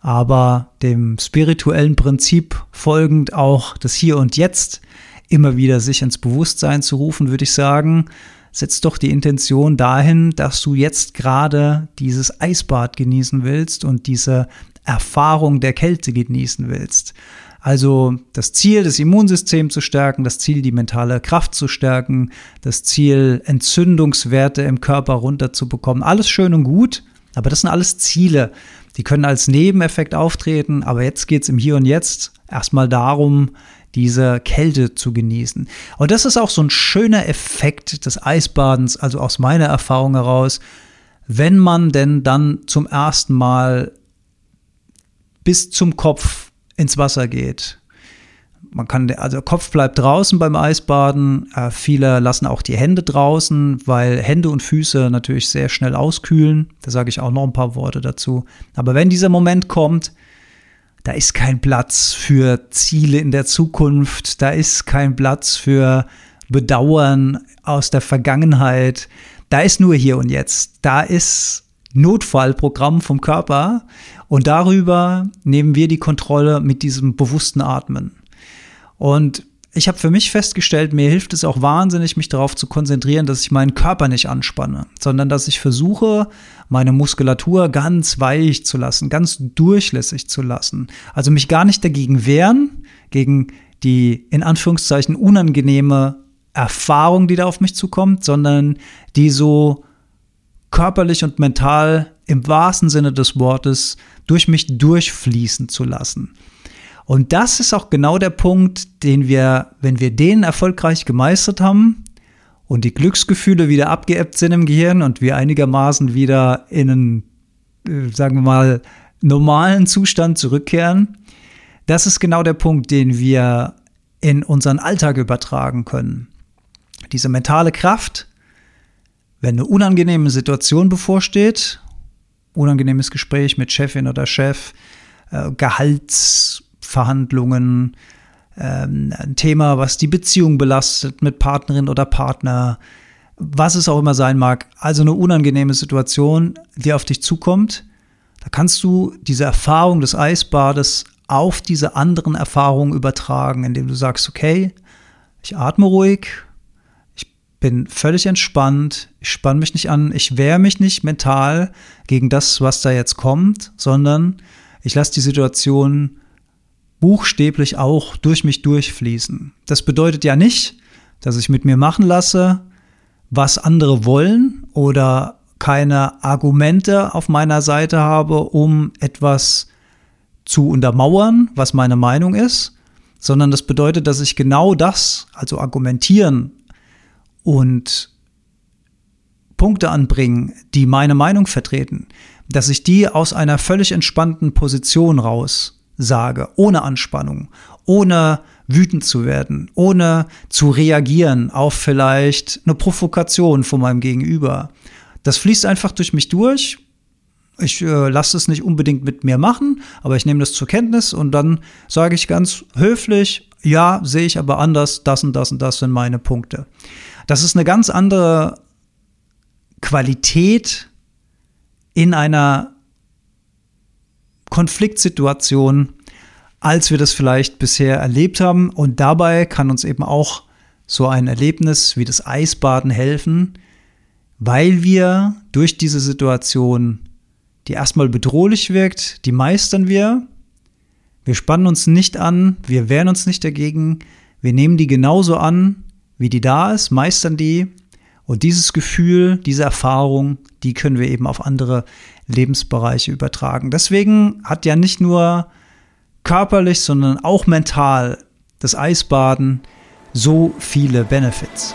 aber 0.00 0.68
dem 0.82 1.18
spirituellen 1.18 1.96
Prinzip 1.96 2.62
folgend 2.70 3.32
auch 3.32 3.78
das 3.78 3.94
Hier 3.94 4.18
und 4.18 4.36
Jetzt 4.36 4.82
immer 5.28 5.56
wieder 5.56 5.80
sich 5.80 6.02
ins 6.02 6.18
Bewusstsein 6.18 6.82
zu 6.82 6.96
rufen, 6.96 7.30
würde 7.30 7.44
ich 7.44 7.52
sagen, 7.52 8.04
setzt 8.52 8.84
doch 8.84 8.98
die 8.98 9.10
Intention 9.10 9.76
dahin, 9.76 10.30
dass 10.30 10.60
du 10.62 10.74
jetzt 10.74 11.14
gerade 11.14 11.88
dieses 11.98 12.40
Eisbad 12.40 12.96
genießen 12.96 13.44
willst 13.44 13.84
und 13.84 14.06
diese 14.06 14.48
Erfahrung 14.86 15.60
der 15.60 15.72
Kälte 15.72 16.12
genießen 16.12 16.68
willst. 16.70 17.12
Also 17.60 18.14
das 18.32 18.52
Ziel, 18.52 18.84
das 18.84 19.00
Immunsystem 19.00 19.70
zu 19.70 19.80
stärken, 19.80 20.22
das 20.22 20.38
Ziel, 20.38 20.62
die 20.62 20.70
mentale 20.70 21.18
Kraft 21.18 21.52
zu 21.54 21.66
stärken, 21.66 22.30
das 22.60 22.84
Ziel, 22.84 23.42
Entzündungswerte 23.44 24.62
im 24.62 24.80
Körper 24.80 25.14
runterzubekommen. 25.14 26.04
Alles 26.04 26.28
schön 26.28 26.54
und 26.54 26.62
gut, 26.62 27.02
aber 27.34 27.50
das 27.50 27.62
sind 27.62 27.70
alles 27.70 27.98
Ziele. 27.98 28.52
Die 28.96 29.02
können 29.02 29.24
als 29.24 29.48
Nebeneffekt 29.48 30.14
auftreten, 30.14 30.84
aber 30.84 31.02
jetzt 31.02 31.26
geht 31.26 31.42
es 31.42 31.48
im 31.48 31.58
Hier 31.58 31.74
und 31.74 31.86
Jetzt 31.86 32.32
erstmal 32.48 32.88
darum, 32.88 33.50
diese 33.96 34.38
Kälte 34.40 34.94
zu 34.94 35.12
genießen. 35.12 35.68
Und 35.98 36.10
das 36.12 36.24
ist 36.24 36.36
auch 36.36 36.50
so 36.50 36.62
ein 36.62 36.70
schöner 36.70 37.28
Effekt 37.28 38.06
des 38.06 38.22
Eisbadens, 38.22 38.96
also 38.96 39.18
aus 39.18 39.40
meiner 39.40 39.66
Erfahrung 39.66 40.14
heraus, 40.14 40.60
wenn 41.26 41.58
man 41.58 41.90
denn 41.90 42.22
dann 42.22 42.60
zum 42.66 42.86
ersten 42.86 43.34
Mal 43.34 43.92
bis 45.46 45.70
zum 45.70 45.96
Kopf 45.96 46.50
ins 46.76 46.98
Wasser 46.98 47.28
geht. 47.28 47.80
Man 48.72 48.88
kann, 48.88 49.08
also 49.12 49.40
Kopf 49.40 49.70
bleibt 49.70 49.96
draußen 49.96 50.40
beim 50.40 50.56
Eisbaden. 50.56 51.48
Äh, 51.54 51.70
viele 51.70 52.18
lassen 52.18 52.46
auch 52.46 52.62
die 52.62 52.76
Hände 52.76 53.04
draußen, 53.04 53.80
weil 53.86 54.20
Hände 54.20 54.50
und 54.50 54.60
Füße 54.60 55.08
natürlich 55.08 55.48
sehr 55.48 55.68
schnell 55.68 55.94
auskühlen. 55.94 56.70
Da 56.82 56.90
sage 56.90 57.08
ich 57.08 57.20
auch 57.20 57.30
noch 57.30 57.44
ein 57.44 57.52
paar 57.52 57.76
Worte 57.76 58.00
dazu. 58.00 58.44
Aber 58.74 58.94
wenn 58.94 59.08
dieser 59.08 59.28
Moment 59.28 59.68
kommt, 59.68 60.12
da 61.04 61.12
ist 61.12 61.32
kein 61.32 61.60
Platz 61.60 62.12
für 62.12 62.68
Ziele 62.70 63.18
in 63.18 63.30
der 63.30 63.46
Zukunft. 63.46 64.42
Da 64.42 64.50
ist 64.50 64.84
kein 64.84 65.14
Platz 65.14 65.54
für 65.54 66.06
Bedauern 66.48 67.38
aus 67.62 67.90
der 67.90 68.00
Vergangenheit. 68.00 69.08
Da 69.48 69.60
ist 69.60 69.78
nur 69.78 69.94
hier 69.94 70.18
und 70.18 70.28
jetzt. 70.28 70.80
Da 70.82 71.02
ist 71.02 71.65
Notfallprogramm 71.96 73.00
vom 73.00 73.20
Körper 73.20 73.86
und 74.28 74.46
darüber 74.46 75.28
nehmen 75.44 75.74
wir 75.74 75.88
die 75.88 75.98
Kontrolle 75.98 76.60
mit 76.60 76.82
diesem 76.82 77.16
bewussten 77.16 77.60
Atmen. 77.60 78.12
Und 78.98 79.44
ich 79.76 79.88
habe 79.88 79.98
für 79.98 80.10
mich 80.10 80.30
festgestellt, 80.30 80.94
mir 80.94 81.10
hilft 81.10 81.34
es 81.34 81.44
auch 81.44 81.60
wahnsinnig, 81.60 82.16
mich 82.16 82.30
darauf 82.30 82.56
zu 82.56 82.66
konzentrieren, 82.66 83.26
dass 83.26 83.42
ich 83.42 83.50
meinen 83.50 83.74
Körper 83.74 84.08
nicht 84.08 84.26
anspanne, 84.26 84.86
sondern 84.98 85.28
dass 85.28 85.48
ich 85.48 85.60
versuche, 85.60 86.28
meine 86.70 86.92
Muskulatur 86.92 87.68
ganz 87.68 88.18
weich 88.18 88.64
zu 88.64 88.78
lassen, 88.78 89.10
ganz 89.10 89.36
durchlässig 89.38 90.30
zu 90.30 90.40
lassen. 90.40 90.88
Also 91.12 91.30
mich 91.30 91.48
gar 91.48 91.66
nicht 91.66 91.84
dagegen 91.84 92.24
wehren, 92.24 92.84
gegen 93.10 93.48
die 93.82 94.26
in 94.30 94.42
Anführungszeichen 94.42 95.14
unangenehme 95.14 96.24
Erfahrung, 96.54 97.28
die 97.28 97.36
da 97.36 97.44
auf 97.44 97.60
mich 97.60 97.74
zukommt, 97.74 98.24
sondern 98.24 98.78
die 99.14 99.28
so 99.28 99.84
körperlich 100.70 101.24
und 101.24 101.38
mental 101.38 102.12
im 102.26 102.46
wahrsten 102.46 102.88
Sinne 102.88 103.12
des 103.12 103.38
Wortes 103.38 103.96
durch 104.26 104.48
mich 104.48 104.78
durchfließen 104.78 105.68
zu 105.68 105.84
lassen. 105.84 106.34
Und 107.04 107.32
das 107.32 107.60
ist 107.60 107.72
auch 107.72 107.88
genau 107.88 108.18
der 108.18 108.30
Punkt, 108.30 109.04
den 109.04 109.28
wir, 109.28 109.70
wenn 109.80 110.00
wir 110.00 110.10
den 110.10 110.42
erfolgreich 110.42 111.04
gemeistert 111.04 111.60
haben 111.60 112.04
und 112.66 112.84
die 112.84 112.92
Glücksgefühle 112.92 113.68
wieder 113.68 113.90
abgeebbt 113.90 114.36
sind 114.36 114.50
im 114.50 114.66
Gehirn 114.66 115.02
und 115.02 115.20
wir 115.20 115.36
einigermaßen 115.36 116.14
wieder 116.14 116.66
in 116.68 116.90
einen 116.90 117.22
äh, 117.88 118.08
sagen 118.12 118.36
wir 118.36 118.42
mal, 118.42 118.82
normalen 119.22 119.86
Zustand 119.86 120.38
zurückkehren. 120.38 121.16
Das 121.86 122.06
ist 122.06 122.20
genau 122.20 122.42
der 122.42 122.54
Punkt, 122.54 122.90
den 122.90 123.18
wir 123.18 123.74
in 124.20 124.42
unseren 124.42 124.78
Alltag 124.78 125.16
übertragen 125.16 125.84
können. 125.84 126.28
Diese 127.12 127.28
mentale 127.28 127.70
Kraft, 127.70 128.26
wenn 129.40 129.56
eine 129.56 129.66
unangenehme 129.66 130.30
Situation 130.30 130.88
bevorsteht, 130.88 131.80
unangenehmes 132.54 133.10
Gespräch 133.10 133.58
mit 133.58 133.72
Chefin 133.72 134.06
oder 134.08 134.24
Chef, 134.26 134.72
äh, 135.30 135.50
Gehaltsverhandlungen, 135.50 137.96
ähm, 138.56 139.12
ein 139.16 139.36
Thema, 139.36 139.78
was 139.78 139.98
die 139.98 140.06
Beziehung 140.06 140.56
belastet 140.58 141.22
mit 141.22 141.38
Partnerin 141.38 141.88
oder 141.88 142.04
Partner, 142.06 142.78
was 143.36 143.74
es 143.74 143.88
auch 143.88 143.98
immer 143.98 144.14
sein 144.14 144.38
mag, 144.38 144.66
also 144.78 145.02
eine 145.02 145.12
unangenehme 145.12 145.74
Situation, 145.74 146.54
die 146.76 146.94
auf 146.94 147.04
dich 147.04 147.22
zukommt, 147.22 147.84
da 148.42 148.48
kannst 148.48 148.82
du 148.82 149.14
diese 149.20 149.44
Erfahrung 149.44 150.00
des 150.00 150.14
Eisbades 150.14 151.04
auf 151.28 151.60
diese 151.60 151.96
anderen 151.96 152.34
Erfahrungen 152.34 152.94
übertragen, 152.94 153.64
indem 153.64 153.88
du 153.88 153.94
sagst, 153.94 154.28
okay, 154.28 154.72
ich 155.42 155.56
atme 155.56 155.86
ruhig, 155.86 156.28
bin 157.60 157.86
völlig 157.86 158.26
entspannt, 158.26 159.08
ich 159.20 159.30
spanne 159.30 159.60
mich 159.60 159.72
nicht 159.74 159.90
an, 159.90 160.12
ich 160.14 160.36
wehre 160.36 160.58
mich 160.58 160.78
nicht 160.80 161.04
mental 161.04 161.72
gegen 162.06 162.28
das, 162.28 162.60
was 162.60 162.82
da 162.82 162.90
jetzt 162.90 163.16
kommt, 163.16 163.72
sondern 163.76 164.36
ich 164.82 164.94
lasse 164.94 165.12
die 165.12 165.20
Situation 165.20 166.18
buchstäblich 167.00 167.76
auch 167.76 168.16
durch 168.16 168.44
mich 168.44 168.62
durchfließen. 168.62 169.52
Das 169.66 169.82
bedeutet 169.82 170.24
ja 170.24 170.36
nicht, 170.36 170.76
dass 171.20 171.36
ich 171.36 171.48
mit 171.48 171.64
mir 171.64 171.76
machen 171.76 172.04
lasse, 172.04 172.60
was 173.30 173.58
andere 173.58 174.04
wollen 174.04 174.66
oder 174.72 175.40
keine 175.58 176.22
Argumente 176.22 177.14
auf 177.14 177.28
meiner 177.28 177.62
Seite 177.62 177.98
habe, 177.98 178.40
um 178.40 178.92
etwas 179.00 179.68
zu 180.44 180.68
untermauern, 180.68 181.50
was 181.54 181.74
meine 181.74 181.96
Meinung 181.96 182.34
ist, 182.34 182.76
sondern 183.18 183.50
das 183.50 183.62
bedeutet, 183.62 184.06
dass 184.06 184.20
ich 184.20 184.36
genau 184.36 184.74
das, 184.74 185.26
also 185.32 185.58
argumentieren 185.58 186.52
und 187.46 188.10
Punkte 189.56 189.90
anbringen, 189.90 190.52
die 190.74 190.84
meine 190.84 191.14
Meinung 191.14 191.46
vertreten, 191.46 192.08
dass 192.48 192.68
ich 192.68 192.82
die 192.82 193.08
aus 193.08 193.32
einer 193.32 193.58
völlig 193.58 193.92
entspannten 193.92 194.52
Position 194.52 195.20
raus 195.20 195.80
sage, 195.96 196.48
ohne 196.56 196.82
Anspannung, 196.82 197.48
ohne 197.84 198.40
wütend 198.66 199.04
zu 199.04 199.24
werden, 199.24 199.70
ohne 199.74 200.26
zu 200.48 200.70
reagieren 200.70 201.50
auf 201.52 201.74
vielleicht 201.74 202.60
eine 202.64 202.74
Provokation 202.74 203.62
von 203.62 203.80
meinem 203.80 204.00
Gegenüber. 204.00 204.70
Das 205.22 205.38
fließt 205.38 205.66
einfach 205.66 205.92
durch 205.92 206.12
mich 206.12 206.28
durch. 206.28 206.78
Ich 207.58 207.80
äh, 207.80 208.08
lasse 208.08 208.36
es 208.36 208.48
nicht 208.48 208.64
unbedingt 208.64 209.04
mit 209.04 209.22
mir 209.22 209.38
machen, 209.38 209.82
aber 210.02 210.16
ich 210.16 210.26
nehme 210.26 210.40
das 210.40 210.52
zur 210.52 210.66
Kenntnis 210.66 211.14
und 211.14 211.30
dann 211.30 211.60
sage 211.86 212.16
ich 212.16 212.26
ganz 212.26 212.64
höflich, 212.74 213.48
ja, 213.62 214.00
sehe 214.02 214.26
ich 214.26 214.36
aber 214.36 214.58
anders, 214.58 215.04
das 215.04 215.24
und 215.24 215.34
das 215.34 215.52
und 215.52 215.62
das 215.62 215.78
sind 215.78 215.90
meine 215.90 216.18
Punkte. 216.18 216.66
Das 217.26 217.42
ist 217.42 217.56
eine 217.56 217.64
ganz 217.64 217.90
andere 217.90 218.60
Qualität 219.80 220.88
in 221.94 222.14
einer 222.14 222.74
Konfliktsituation, 224.50 225.94
als 226.60 226.90
wir 226.90 226.98
das 226.98 227.12
vielleicht 227.12 227.58
bisher 227.58 227.96
erlebt 227.96 228.40
haben. 228.40 228.70
Und 228.70 229.00
dabei 229.00 229.44
kann 229.44 229.70
uns 229.70 229.84
eben 229.84 230.02
auch 230.02 230.44
so 230.86 231.08
ein 231.08 231.26
Erlebnis 231.26 231.96
wie 231.96 232.04
das 232.04 232.24
Eisbaden 232.24 232.90
helfen, 232.90 233.54
weil 234.38 234.82
wir 234.82 235.34
durch 235.50 235.78
diese 235.78 236.00
Situation, 236.00 237.00
die 237.66 237.72
erstmal 237.72 238.08
bedrohlich 238.08 238.72
wirkt, 238.72 239.24
die 239.26 239.32
meistern 239.32 239.88
wir. 239.88 240.26
Wir 241.24 241.34
spannen 241.34 241.66
uns 241.66 241.88
nicht 241.88 242.16
an, 242.16 242.56
wir 242.66 242.88
wehren 242.88 243.08
uns 243.08 243.26
nicht 243.26 243.42
dagegen, 243.42 243.98
wir 244.40 244.52
nehmen 244.52 244.76
die 244.76 244.86
genauso 244.86 245.36
an, 245.38 245.84
wie 246.18 246.28
die 246.28 246.40
da 246.40 246.72
ist, 246.72 246.90
meistern 246.90 247.36
die. 247.36 247.72
Und 248.24 248.42
dieses 248.42 248.72
Gefühl, 248.72 249.38
diese 249.38 249.62
Erfahrung, 249.62 250.38
die 250.62 250.74
können 250.74 250.98
wir 250.98 251.08
eben 251.08 251.26
auf 251.26 251.44
andere 251.44 251.84
Lebensbereiche 252.26 253.12
übertragen. 253.12 253.70
Deswegen 253.70 254.40
hat 254.44 254.66
ja 254.66 254.74
nicht 254.74 255.00
nur 255.00 255.46
körperlich, 256.24 256.80
sondern 256.80 257.18
auch 257.18 257.46
mental 257.46 258.18
das 258.58 258.74
Eisbaden 258.74 259.60
so 260.12 260.54
viele 260.58 261.04
Benefits. 261.04 261.74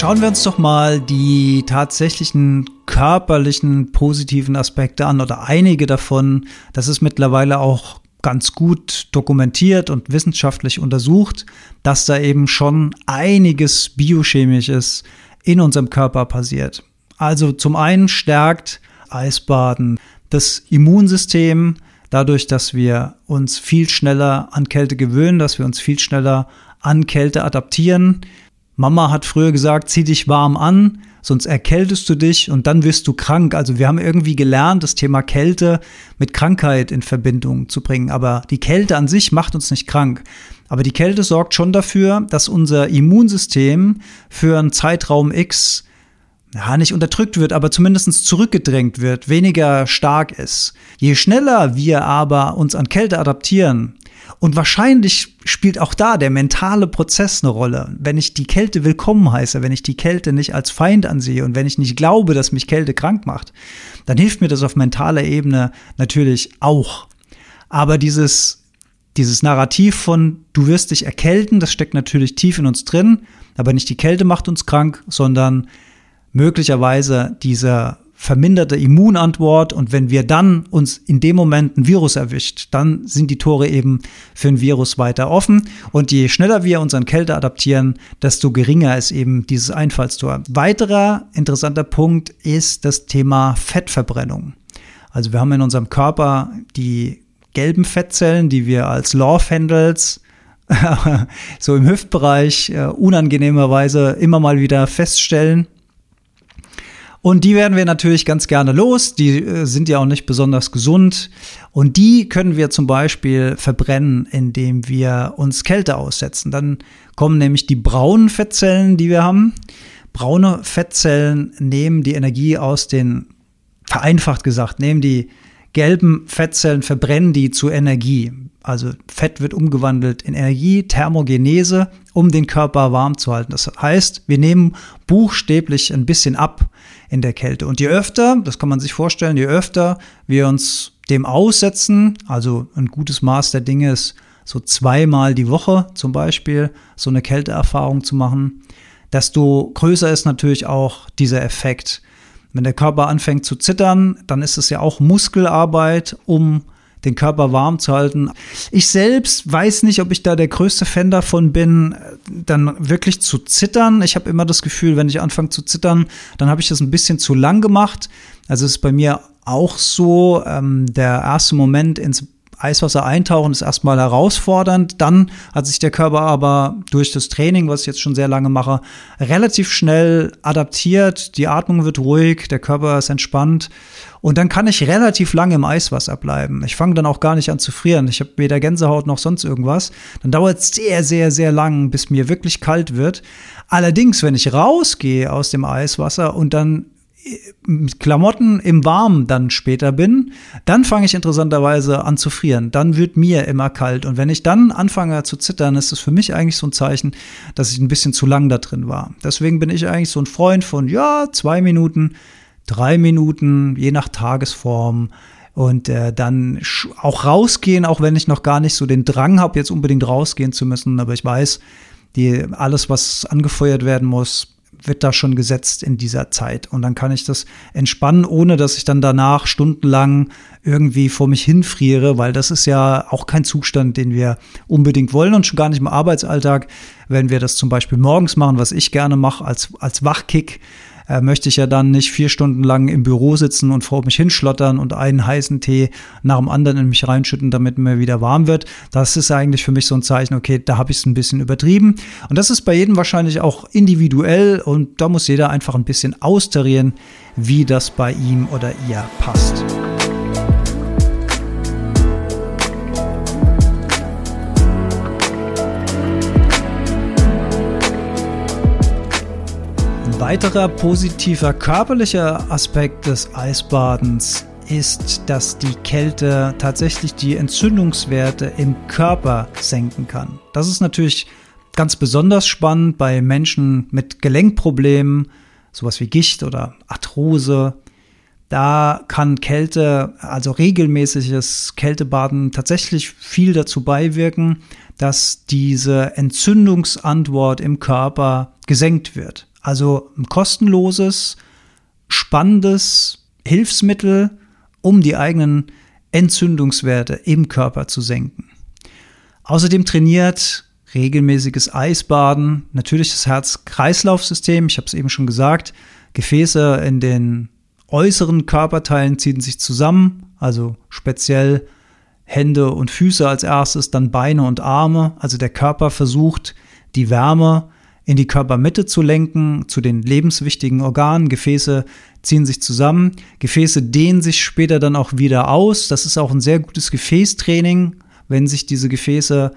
Schauen 0.00 0.22
wir 0.22 0.28
uns 0.28 0.42
doch 0.44 0.56
mal 0.56 0.98
die 0.98 1.62
tatsächlichen 1.66 2.64
körperlichen 2.86 3.92
positiven 3.92 4.56
Aspekte 4.56 5.04
an 5.04 5.20
oder 5.20 5.46
einige 5.46 5.84
davon. 5.84 6.46
Das 6.72 6.88
ist 6.88 7.02
mittlerweile 7.02 7.58
auch 7.58 8.00
ganz 8.22 8.52
gut 8.52 9.08
dokumentiert 9.12 9.90
und 9.90 10.10
wissenschaftlich 10.10 10.78
untersucht, 10.78 11.44
dass 11.82 12.06
da 12.06 12.18
eben 12.18 12.48
schon 12.48 12.94
einiges 13.04 13.90
biochemisches 13.90 15.02
in 15.44 15.60
unserem 15.60 15.90
Körper 15.90 16.24
passiert. 16.24 16.82
Also 17.18 17.52
zum 17.52 17.76
einen 17.76 18.08
stärkt 18.08 18.80
Eisbaden 19.10 20.00
das 20.30 20.62
Immunsystem 20.70 21.74
dadurch, 22.08 22.46
dass 22.46 22.72
wir 22.72 23.16
uns 23.26 23.58
viel 23.58 23.86
schneller 23.90 24.48
an 24.52 24.66
Kälte 24.66 24.96
gewöhnen, 24.96 25.38
dass 25.38 25.58
wir 25.58 25.66
uns 25.66 25.78
viel 25.78 25.98
schneller 25.98 26.48
an 26.80 27.06
Kälte 27.06 27.44
adaptieren. 27.44 28.22
Mama 28.80 29.10
hat 29.10 29.26
früher 29.26 29.52
gesagt, 29.52 29.90
zieh 29.90 30.04
dich 30.04 30.26
warm 30.26 30.56
an, 30.56 31.02
sonst 31.20 31.44
erkältest 31.44 32.08
du 32.08 32.14
dich 32.14 32.50
und 32.50 32.66
dann 32.66 32.82
wirst 32.82 33.06
du 33.06 33.12
krank. 33.12 33.54
Also 33.54 33.78
wir 33.78 33.86
haben 33.86 33.98
irgendwie 33.98 34.34
gelernt, 34.34 34.82
das 34.82 34.94
Thema 34.94 35.20
Kälte 35.20 35.80
mit 36.18 36.32
Krankheit 36.32 36.90
in 36.90 37.02
Verbindung 37.02 37.68
zu 37.68 37.82
bringen. 37.82 38.10
Aber 38.10 38.40
die 38.48 38.58
Kälte 38.58 38.96
an 38.96 39.06
sich 39.06 39.32
macht 39.32 39.54
uns 39.54 39.70
nicht 39.70 39.86
krank. 39.86 40.24
Aber 40.68 40.82
die 40.82 40.92
Kälte 40.92 41.24
sorgt 41.24 41.52
schon 41.52 41.74
dafür, 41.74 42.22
dass 42.30 42.48
unser 42.48 42.88
Immunsystem 42.88 44.00
für 44.30 44.58
einen 44.58 44.72
Zeitraum 44.72 45.30
X 45.30 45.84
ja, 46.54 46.78
nicht 46.78 46.94
unterdrückt 46.94 47.38
wird, 47.38 47.52
aber 47.52 47.70
zumindest 47.70 48.26
zurückgedrängt 48.26 48.98
wird, 48.98 49.28
weniger 49.28 49.86
stark 49.86 50.32
ist. 50.32 50.72
Je 50.96 51.14
schneller 51.16 51.76
wir 51.76 52.04
aber 52.04 52.56
uns 52.56 52.74
an 52.74 52.88
Kälte 52.88 53.18
adaptieren, 53.18 53.98
und 54.38 54.56
wahrscheinlich 54.56 55.36
spielt 55.44 55.78
auch 55.78 55.94
da 55.94 56.16
der 56.16 56.30
mentale 56.30 56.86
Prozess 56.86 57.42
eine 57.42 57.50
Rolle. 57.50 57.94
Wenn 57.98 58.18
ich 58.18 58.34
die 58.34 58.46
Kälte 58.46 58.84
willkommen 58.84 59.30
heiße, 59.30 59.62
wenn 59.62 59.72
ich 59.72 59.82
die 59.82 59.96
Kälte 59.96 60.32
nicht 60.32 60.54
als 60.54 60.70
Feind 60.70 61.06
ansehe 61.06 61.44
und 61.44 61.54
wenn 61.54 61.66
ich 61.66 61.78
nicht 61.78 61.96
glaube, 61.96 62.34
dass 62.34 62.52
mich 62.52 62.66
Kälte 62.66 62.94
krank 62.94 63.26
macht, 63.26 63.52
dann 64.06 64.18
hilft 64.18 64.40
mir 64.40 64.48
das 64.48 64.62
auf 64.62 64.76
mentaler 64.76 65.24
Ebene 65.24 65.72
natürlich 65.98 66.50
auch. 66.60 67.08
Aber 67.68 67.98
dieses, 67.98 68.64
dieses 69.16 69.42
Narrativ 69.42 69.94
von 69.94 70.44
du 70.52 70.66
wirst 70.66 70.90
dich 70.90 71.06
erkälten, 71.06 71.60
das 71.60 71.72
steckt 71.72 71.94
natürlich 71.94 72.34
tief 72.34 72.58
in 72.58 72.66
uns 72.66 72.84
drin, 72.84 73.22
aber 73.56 73.72
nicht 73.72 73.88
die 73.88 73.96
Kälte 73.96 74.24
macht 74.24 74.48
uns 74.48 74.66
krank, 74.66 75.02
sondern 75.08 75.68
möglicherweise 76.32 77.36
dieser 77.42 77.98
verminderte 78.22 78.76
Immunantwort 78.76 79.72
und 79.72 79.92
wenn 79.92 80.10
wir 80.10 80.26
dann 80.26 80.66
uns 80.68 80.98
in 80.98 81.20
dem 81.20 81.36
Moment 81.36 81.78
ein 81.78 81.86
Virus 81.86 82.16
erwischt, 82.16 82.68
dann 82.70 83.06
sind 83.06 83.30
die 83.30 83.38
Tore 83.38 83.66
eben 83.66 84.00
für 84.34 84.48
ein 84.48 84.60
Virus 84.60 84.98
weiter 84.98 85.30
offen 85.30 85.66
und 85.90 86.12
je 86.12 86.28
schneller 86.28 86.62
wir 86.62 86.82
uns 86.82 86.92
an 86.92 87.06
Kälte 87.06 87.34
adaptieren, 87.34 87.94
desto 88.20 88.50
geringer 88.50 88.98
ist 88.98 89.10
eben 89.10 89.46
dieses 89.46 89.70
Einfallstor. 89.70 90.42
Weiterer 90.50 91.28
interessanter 91.32 91.82
Punkt 91.82 92.28
ist 92.28 92.84
das 92.84 93.06
Thema 93.06 93.54
Fettverbrennung. 93.54 94.52
Also 95.10 95.32
wir 95.32 95.40
haben 95.40 95.52
in 95.52 95.62
unserem 95.62 95.88
Körper 95.88 96.50
die 96.76 97.22
gelben 97.54 97.86
Fettzellen, 97.86 98.50
die 98.50 98.66
wir 98.66 98.86
als 98.86 99.14
Love 99.14 99.48
Handles 99.48 100.20
so 101.58 101.74
im 101.74 101.88
Hüftbereich 101.88 102.68
äh, 102.68 102.84
unangenehmerweise 102.84 104.10
immer 104.20 104.40
mal 104.40 104.60
wieder 104.60 104.86
feststellen. 104.86 105.66
Und 107.22 107.44
die 107.44 107.54
werden 107.54 107.76
wir 107.76 107.84
natürlich 107.84 108.24
ganz 108.24 108.46
gerne 108.46 108.72
los. 108.72 109.14
Die 109.14 109.42
äh, 109.42 109.66
sind 109.66 109.88
ja 109.88 109.98
auch 109.98 110.06
nicht 110.06 110.24
besonders 110.24 110.72
gesund. 110.72 111.30
Und 111.70 111.96
die 111.96 112.28
können 112.28 112.56
wir 112.56 112.70
zum 112.70 112.86
Beispiel 112.86 113.56
verbrennen, 113.56 114.26
indem 114.30 114.88
wir 114.88 115.34
uns 115.36 115.64
Kälte 115.64 115.96
aussetzen. 115.96 116.50
Dann 116.50 116.78
kommen 117.16 117.38
nämlich 117.38 117.66
die 117.66 117.76
braunen 117.76 118.30
Fettzellen, 118.30 118.96
die 118.96 119.10
wir 119.10 119.22
haben. 119.22 119.52
Braune 120.12 120.60
Fettzellen 120.62 121.52
nehmen 121.58 122.02
die 122.02 122.14
Energie 122.14 122.56
aus 122.56 122.88
den, 122.88 123.26
vereinfacht 123.84 124.42
gesagt, 124.42 124.80
nehmen 124.80 125.00
die 125.00 125.28
gelben 125.72 126.24
Fettzellen, 126.26 126.82
verbrennen 126.82 127.32
die 127.32 127.50
zu 127.50 127.68
Energie. 127.68 128.32
Also 128.62 128.90
Fett 129.08 129.40
wird 129.40 129.54
umgewandelt 129.54 130.22
in 130.22 130.34
Energie, 130.34 130.82
Thermogenese, 130.82 131.90
um 132.12 132.30
den 132.30 132.46
Körper 132.46 132.92
warm 132.92 133.16
zu 133.16 133.32
halten. 133.32 133.52
Das 133.52 133.70
heißt, 133.80 134.24
wir 134.26 134.38
nehmen 134.38 134.74
buchstäblich 135.06 135.92
ein 135.94 136.06
bisschen 136.06 136.36
ab 136.36 136.69
in 137.10 137.20
der 137.20 137.32
Kälte. 137.32 137.66
Und 137.66 137.80
je 137.80 137.88
öfter, 137.88 138.36
das 138.42 138.58
kann 138.58 138.68
man 138.68 138.80
sich 138.80 138.92
vorstellen, 138.92 139.36
je 139.36 139.46
öfter 139.46 139.98
wir 140.26 140.48
uns 140.48 140.92
dem 141.10 141.26
aussetzen, 141.26 142.16
also 142.26 142.68
ein 142.76 142.86
gutes 142.86 143.20
Maß 143.20 143.50
der 143.50 143.60
Dinge 143.60 143.90
ist 143.90 144.14
so 144.44 144.60
zweimal 144.60 145.34
die 145.34 145.48
Woche 145.48 145.88
zum 145.94 146.12
Beispiel 146.12 146.70
so 146.96 147.10
eine 147.10 147.20
Kälteerfahrung 147.20 148.04
zu 148.04 148.14
machen, 148.14 148.62
desto 149.12 149.72
größer 149.74 150.10
ist 150.10 150.24
natürlich 150.24 150.66
auch 150.66 151.10
dieser 151.18 151.42
Effekt. 151.42 152.00
Wenn 152.52 152.64
der 152.64 152.72
Körper 152.72 153.08
anfängt 153.08 153.44
zu 153.44 153.56
zittern, 153.56 154.18
dann 154.26 154.42
ist 154.42 154.56
es 154.56 154.70
ja 154.70 154.80
auch 154.80 155.00
Muskelarbeit, 155.00 156.16
um 156.26 156.62
den 157.04 157.14
Körper 157.14 157.52
warm 157.52 157.78
zu 157.78 157.92
halten. 157.92 158.30
Ich 158.70 158.88
selbst 158.88 159.50
weiß 159.50 159.82
nicht, 159.84 160.00
ob 160.00 160.12
ich 160.12 160.22
da 160.22 160.36
der 160.36 160.48
größte 160.48 160.84
Fan 160.84 161.10
davon 161.10 161.52
bin, 161.52 161.94
dann 162.28 162.76
wirklich 162.78 163.20
zu 163.20 163.38
zittern. 163.38 164.02
Ich 164.02 164.16
habe 164.16 164.28
immer 164.28 164.44
das 164.44 164.62
Gefühl, 164.62 164.96
wenn 164.96 165.08
ich 165.08 165.20
anfange 165.20 165.50
zu 165.50 165.62
zittern, 165.62 166.06
dann 166.38 166.48
habe 166.48 166.60
ich 166.60 166.68
das 166.68 166.80
ein 166.80 166.90
bisschen 166.90 167.18
zu 167.18 167.34
lang 167.34 167.60
gemacht. 167.60 168.08
Also 168.48 168.66
ist 168.66 168.78
bei 168.78 168.92
mir 168.92 169.20
auch 169.44 169.78
so, 169.78 170.42
ähm, 170.46 170.86
der 170.92 171.22
erste 171.22 171.54
Moment 171.54 171.98
ins 171.98 172.26
Eiswasser 172.60 173.04
eintauchen 173.04 173.52
ist 173.52 173.62
erstmal 173.62 173.98
herausfordernd. 173.98 175.00
Dann 175.00 175.30
hat 175.54 175.66
sich 175.66 175.78
der 175.78 175.90
Körper 175.90 176.20
aber 176.20 176.76
durch 176.90 177.10
das 177.12 177.28
Training, 177.28 177.68
was 177.68 177.80
ich 177.80 177.86
jetzt 177.86 178.00
schon 178.00 178.14
sehr 178.14 178.28
lange 178.28 178.50
mache, 178.50 178.80
relativ 179.18 179.72
schnell 179.72 180.32
adaptiert. 180.42 181.36
Die 181.36 181.48
Atmung 181.48 181.84
wird 181.84 181.98
ruhig, 181.98 182.48
der 182.48 182.58
Körper 182.58 182.98
ist 182.98 183.08
entspannt. 183.08 183.70
Und 184.20 184.36
dann 184.36 184.50
kann 184.50 184.66
ich 184.66 184.86
relativ 184.86 185.32
lange 185.32 185.54
im 185.54 185.64
Eiswasser 185.64 186.16
bleiben. 186.16 186.62
Ich 186.64 186.76
fange 186.76 186.94
dann 186.94 187.06
auch 187.06 187.20
gar 187.20 187.34
nicht 187.34 187.50
an 187.50 187.58
zu 187.58 187.72
frieren. 187.72 188.06
Ich 188.08 188.20
habe 188.20 188.30
weder 188.36 188.60
Gänsehaut 188.60 189.06
noch 189.06 189.18
sonst 189.18 189.44
irgendwas. 189.44 189.92
Dann 190.22 190.30
dauert 190.30 190.58
es 190.58 190.68
sehr, 190.68 191.02
sehr, 191.02 191.30
sehr 191.30 191.52
lang, 191.52 191.90
bis 191.90 192.10
mir 192.10 192.28
wirklich 192.28 192.60
kalt 192.60 192.96
wird. 192.96 193.22
Allerdings, 193.68 194.22
wenn 194.22 194.34
ich 194.34 194.52
rausgehe 194.52 195.32
aus 195.32 195.50
dem 195.50 195.64
Eiswasser 195.64 196.36
und 196.36 196.52
dann 196.52 196.86
Klamotten 197.98 198.60
im 198.60 198.84
Warmen 198.84 199.26
dann 199.26 199.50
später 199.50 199.92
bin, 199.92 200.32
dann 200.64 200.84
fange 200.84 201.06
ich 201.06 201.14
interessanterweise 201.14 202.04
an 202.04 202.16
zu 202.16 202.30
frieren. 202.30 202.70
Dann 202.70 202.96
wird 202.96 203.16
mir 203.16 203.46
immer 203.46 203.70
kalt. 203.70 204.06
Und 204.06 204.16
wenn 204.16 204.28
ich 204.28 204.42
dann 204.42 204.70
anfange 204.70 205.22
zu 205.22 205.36
zittern, 205.36 205.76
ist 205.76 205.92
es 205.92 206.00
für 206.00 206.10
mich 206.10 206.34
eigentlich 206.34 206.56
so 206.56 206.66
ein 206.66 206.72
Zeichen, 206.72 207.12
dass 207.54 207.72
ich 207.72 207.78
ein 207.78 207.88
bisschen 207.88 208.12
zu 208.12 208.26
lang 208.26 208.48
da 208.48 208.58
drin 208.58 208.88
war. 208.88 209.14
Deswegen 209.22 209.58
bin 209.58 209.70
ich 209.70 209.86
eigentlich 209.86 210.10
so 210.10 210.20
ein 210.20 210.26
Freund 210.26 210.64
von, 210.64 210.88
ja, 210.88 211.26
zwei 211.30 211.60
Minuten, 211.60 212.14
drei 212.66 212.98
Minuten, 212.98 213.76
je 213.76 213.92
nach 213.92 214.08
Tagesform. 214.08 215.10
Und 215.52 215.88
äh, 215.88 216.12
dann 216.12 216.60
auch 216.96 217.24
rausgehen, 217.24 217.84
auch 217.84 218.00
wenn 218.00 218.16
ich 218.16 218.28
noch 218.28 218.42
gar 218.42 218.60
nicht 218.60 218.74
so 218.74 218.86
den 218.86 219.04
Drang 219.04 219.40
habe, 219.40 219.58
jetzt 219.58 219.70
unbedingt 219.70 220.06
rausgehen 220.06 220.52
zu 220.52 220.64
müssen. 220.64 220.98
Aber 221.00 221.12
ich 221.12 221.24
weiß, 221.24 221.60
die, 222.16 222.46
alles, 222.52 222.88
was 222.88 223.26
angefeuert 223.26 223.84
werden 223.84 224.08
muss, 224.08 224.54
wird 224.72 225.02
da 225.02 225.12
schon 225.12 225.34
gesetzt 225.34 225.82
in 225.82 225.96
dieser 225.96 226.30
Zeit. 226.30 226.66
Und 226.68 226.82
dann 226.82 226.94
kann 226.94 227.12
ich 227.12 227.24
das 227.24 227.46
entspannen, 227.74 228.24
ohne 228.24 228.56
dass 228.56 228.76
ich 228.76 228.84
dann 228.84 229.00
danach 229.00 229.46
stundenlang 229.46 230.30
irgendwie 230.62 231.08
vor 231.08 231.28
mich 231.28 231.42
hinfriere, 231.42 232.18
weil 232.18 232.32
das 232.32 232.50
ist 232.50 232.66
ja 232.66 233.06
auch 233.10 233.26
kein 233.26 233.44
Zustand, 233.44 233.96
den 233.96 234.12
wir 234.12 234.38
unbedingt 234.66 235.12
wollen 235.12 235.34
und 235.34 235.46
schon 235.46 235.56
gar 235.56 235.68
nicht 235.68 235.80
im 235.80 235.88
Arbeitsalltag, 235.88 236.68
wenn 237.08 237.30
wir 237.30 237.40
das 237.40 237.56
zum 237.56 237.68
Beispiel 237.68 237.98
morgens 237.98 238.36
machen, 238.36 238.58
was 238.58 238.72
ich 238.72 238.92
gerne 238.92 239.16
mache 239.16 239.44
als, 239.44 239.68
als 239.80 240.04
Wachkick, 240.04 240.60
äh, 241.10 241.20
möchte 241.20 241.48
ich 241.48 241.56
ja 241.56 241.66
dann 241.66 241.90
nicht 241.90 242.12
vier 242.12 242.28
Stunden 242.28 242.62
lang 242.62 242.88
im 242.88 243.02
Büro 243.02 243.34
sitzen 243.36 243.72
und 243.72 243.82
vor 243.82 244.04
mich 244.04 244.14
hinschlottern 244.14 244.78
und 244.78 244.92
einen 244.92 245.26
heißen 245.26 245.60
Tee 245.60 245.90
nach 246.22 246.38
dem 246.38 246.48
anderen 246.48 246.78
in 246.78 246.88
mich 246.88 247.06
reinschütten, 247.06 247.50
damit 247.50 247.78
mir 247.78 247.98
wieder 247.98 248.20
warm 248.20 248.46
wird. 248.46 248.64
Das 248.92 249.16
ist 249.16 249.30
eigentlich 249.32 249.64
für 249.64 249.72
mich 249.72 249.86
so 249.86 249.96
ein 249.96 250.02
Zeichen, 250.02 250.34
okay, 250.34 250.62
da 250.64 250.78
habe 250.78 250.92
ich 250.92 250.98
es 250.98 251.06
ein 251.06 251.14
bisschen 251.14 251.40
übertrieben. 251.40 251.96
Und 252.28 252.38
das 252.38 252.50
ist 252.50 252.62
bei 252.62 252.74
jedem 252.74 252.96
wahrscheinlich 252.96 253.40
auch 253.40 253.64
individuell 253.72 254.60
und 254.60 255.00
da 255.00 255.08
muss 255.08 255.26
jeder 255.26 255.50
einfach 255.50 255.74
ein 255.74 255.84
bisschen 255.84 256.20
austarieren, 256.22 256.94
wie 257.34 257.64
das 257.64 257.90
bei 257.90 258.12
ihm 258.12 258.46
oder 258.52 258.72
ihr 258.88 259.04
passt. 259.18 259.64
Weiterer 270.20 270.68
positiver 270.68 271.54
körperlicher 271.54 272.52
Aspekt 272.52 273.06
des 273.06 273.34
Eisbadens 273.34 274.44
ist, 274.68 275.22
dass 275.24 275.56
die 275.56 275.74
Kälte 275.82 276.54
tatsächlich 276.58 277.14
die 277.14 277.36
Entzündungswerte 277.36 278.52
im 278.58 278.76
Körper 278.86 279.48
senken 279.58 280.06
kann. 280.06 280.38
Das 280.52 280.68
ist 280.68 280.82
natürlich 280.82 281.26
ganz 281.74 281.96
besonders 281.96 282.46
spannend 282.46 282.98
bei 282.98 283.22
Menschen 283.22 283.88
mit 283.92 284.20
Gelenkproblemen, 284.20 285.30
sowas 285.72 286.00
wie 286.00 286.08
Gicht 286.08 286.42
oder 286.42 286.74
Arthrose. 286.86 287.78
Da 288.50 289.00
kann 289.08 289.40
Kälte, 289.40 290.12
also 290.18 290.50
regelmäßiges 290.50 291.76
Kältebaden 291.76 292.52
tatsächlich 292.52 293.08
viel 293.08 293.54
dazu 293.54 293.84
beiwirken, 293.84 294.58
dass 294.98 295.46
diese 295.46 296.14
Entzündungsantwort 296.18 297.62
im 297.62 297.80
Körper 297.80 298.52
gesenkt 298.66 299.16
wird. 299.16 299.46
Also 299.60 300.10
ein 300.16 300.26
kostenloses, 300.26 301.36
spannendes 302.08 303.26
Hilfsmittel, 303.46 304.30
um 304.80 305.00
die 305.00 305.16
eigenen 305.16 305.66
Entzündungswerte 306.12 307.14
im 307.14 307.48
Körper 307.48 307.86
zu 307.86 308.00
senken. 308.00 308.50
Außerdem 309.44 309.84
trainiert 309.84 310.64
regelmäßiges 310.94 311.72
Eisbaden, 311.72 312.66
natürlich 312.72 313.10
das 313.10 313.26
Herz-Kreislauf-System, 313.26 314.66
ich 314.66 314.76
habe 314.76 314.86
es 314.86 314.94
eben 314.94 315.08
schon 315.08 315.26
gesagt, 315.26 315.72
Gefäße 316.14 316.82
in 316.84 317.00
den 317.00 317.48
äußeren 317.88 318.46
Körperteilen 318.46 319.18
ziehen 319.18 319.40
sich 319.40 319.60
zusammen, 319.60 320.32
also 320.38 320.76
speziell 320.88 321.66
Hände 322.24 322.70
und 322.70 322.90
Füße 322.90 323.28
als 323.28 323.42
erstes, 323.42 323.90
dann 323.90 324.10
Beine 324.10 324.44
und 324.44 324.60
Arme, 324.60 325.14
also 325.18 325.36
der 325.36 325.48
Körper 325.48 325.90
versucht, 325.90 326.54
die 326.94 327.10
Wärme 327.10 327.68
in 328.10 328.16
die 328.16 328.26
Körpermitte 328.26 328.86
zu 328.86 329.02
lenken, 329.02 329.66
zu 329.68 329.80
den 329.80 330.02
lebenswichtigen 330.02 330.80
Organen. 330.80 331.28
Gefäße 331.28 331.84
ziehen 332.22 332.44
sich 332.44 332.60
zusammen. 332.60 333.12
Gefäße 333.38 333.82
dehnen 333.84 334.20
sich 334.20 334.42
später 334.42 334.80
dann 334.80 334.96
auch 334.96 335.12
wieder 335.14 335.48
aus. 335.48 335.86
Das 335.86 336.06
ist 336.06 336.18
auch 336.18 336.32
ein 336.32 336.40
sehr 336.40 336.58
gutes 336.58 336.90
Gefäßtraining, 336.90 337.94
wenn 338.26 338.48
sich 338.48 338.66
diese 338.66 338.88
Gefäße 338.88 339.52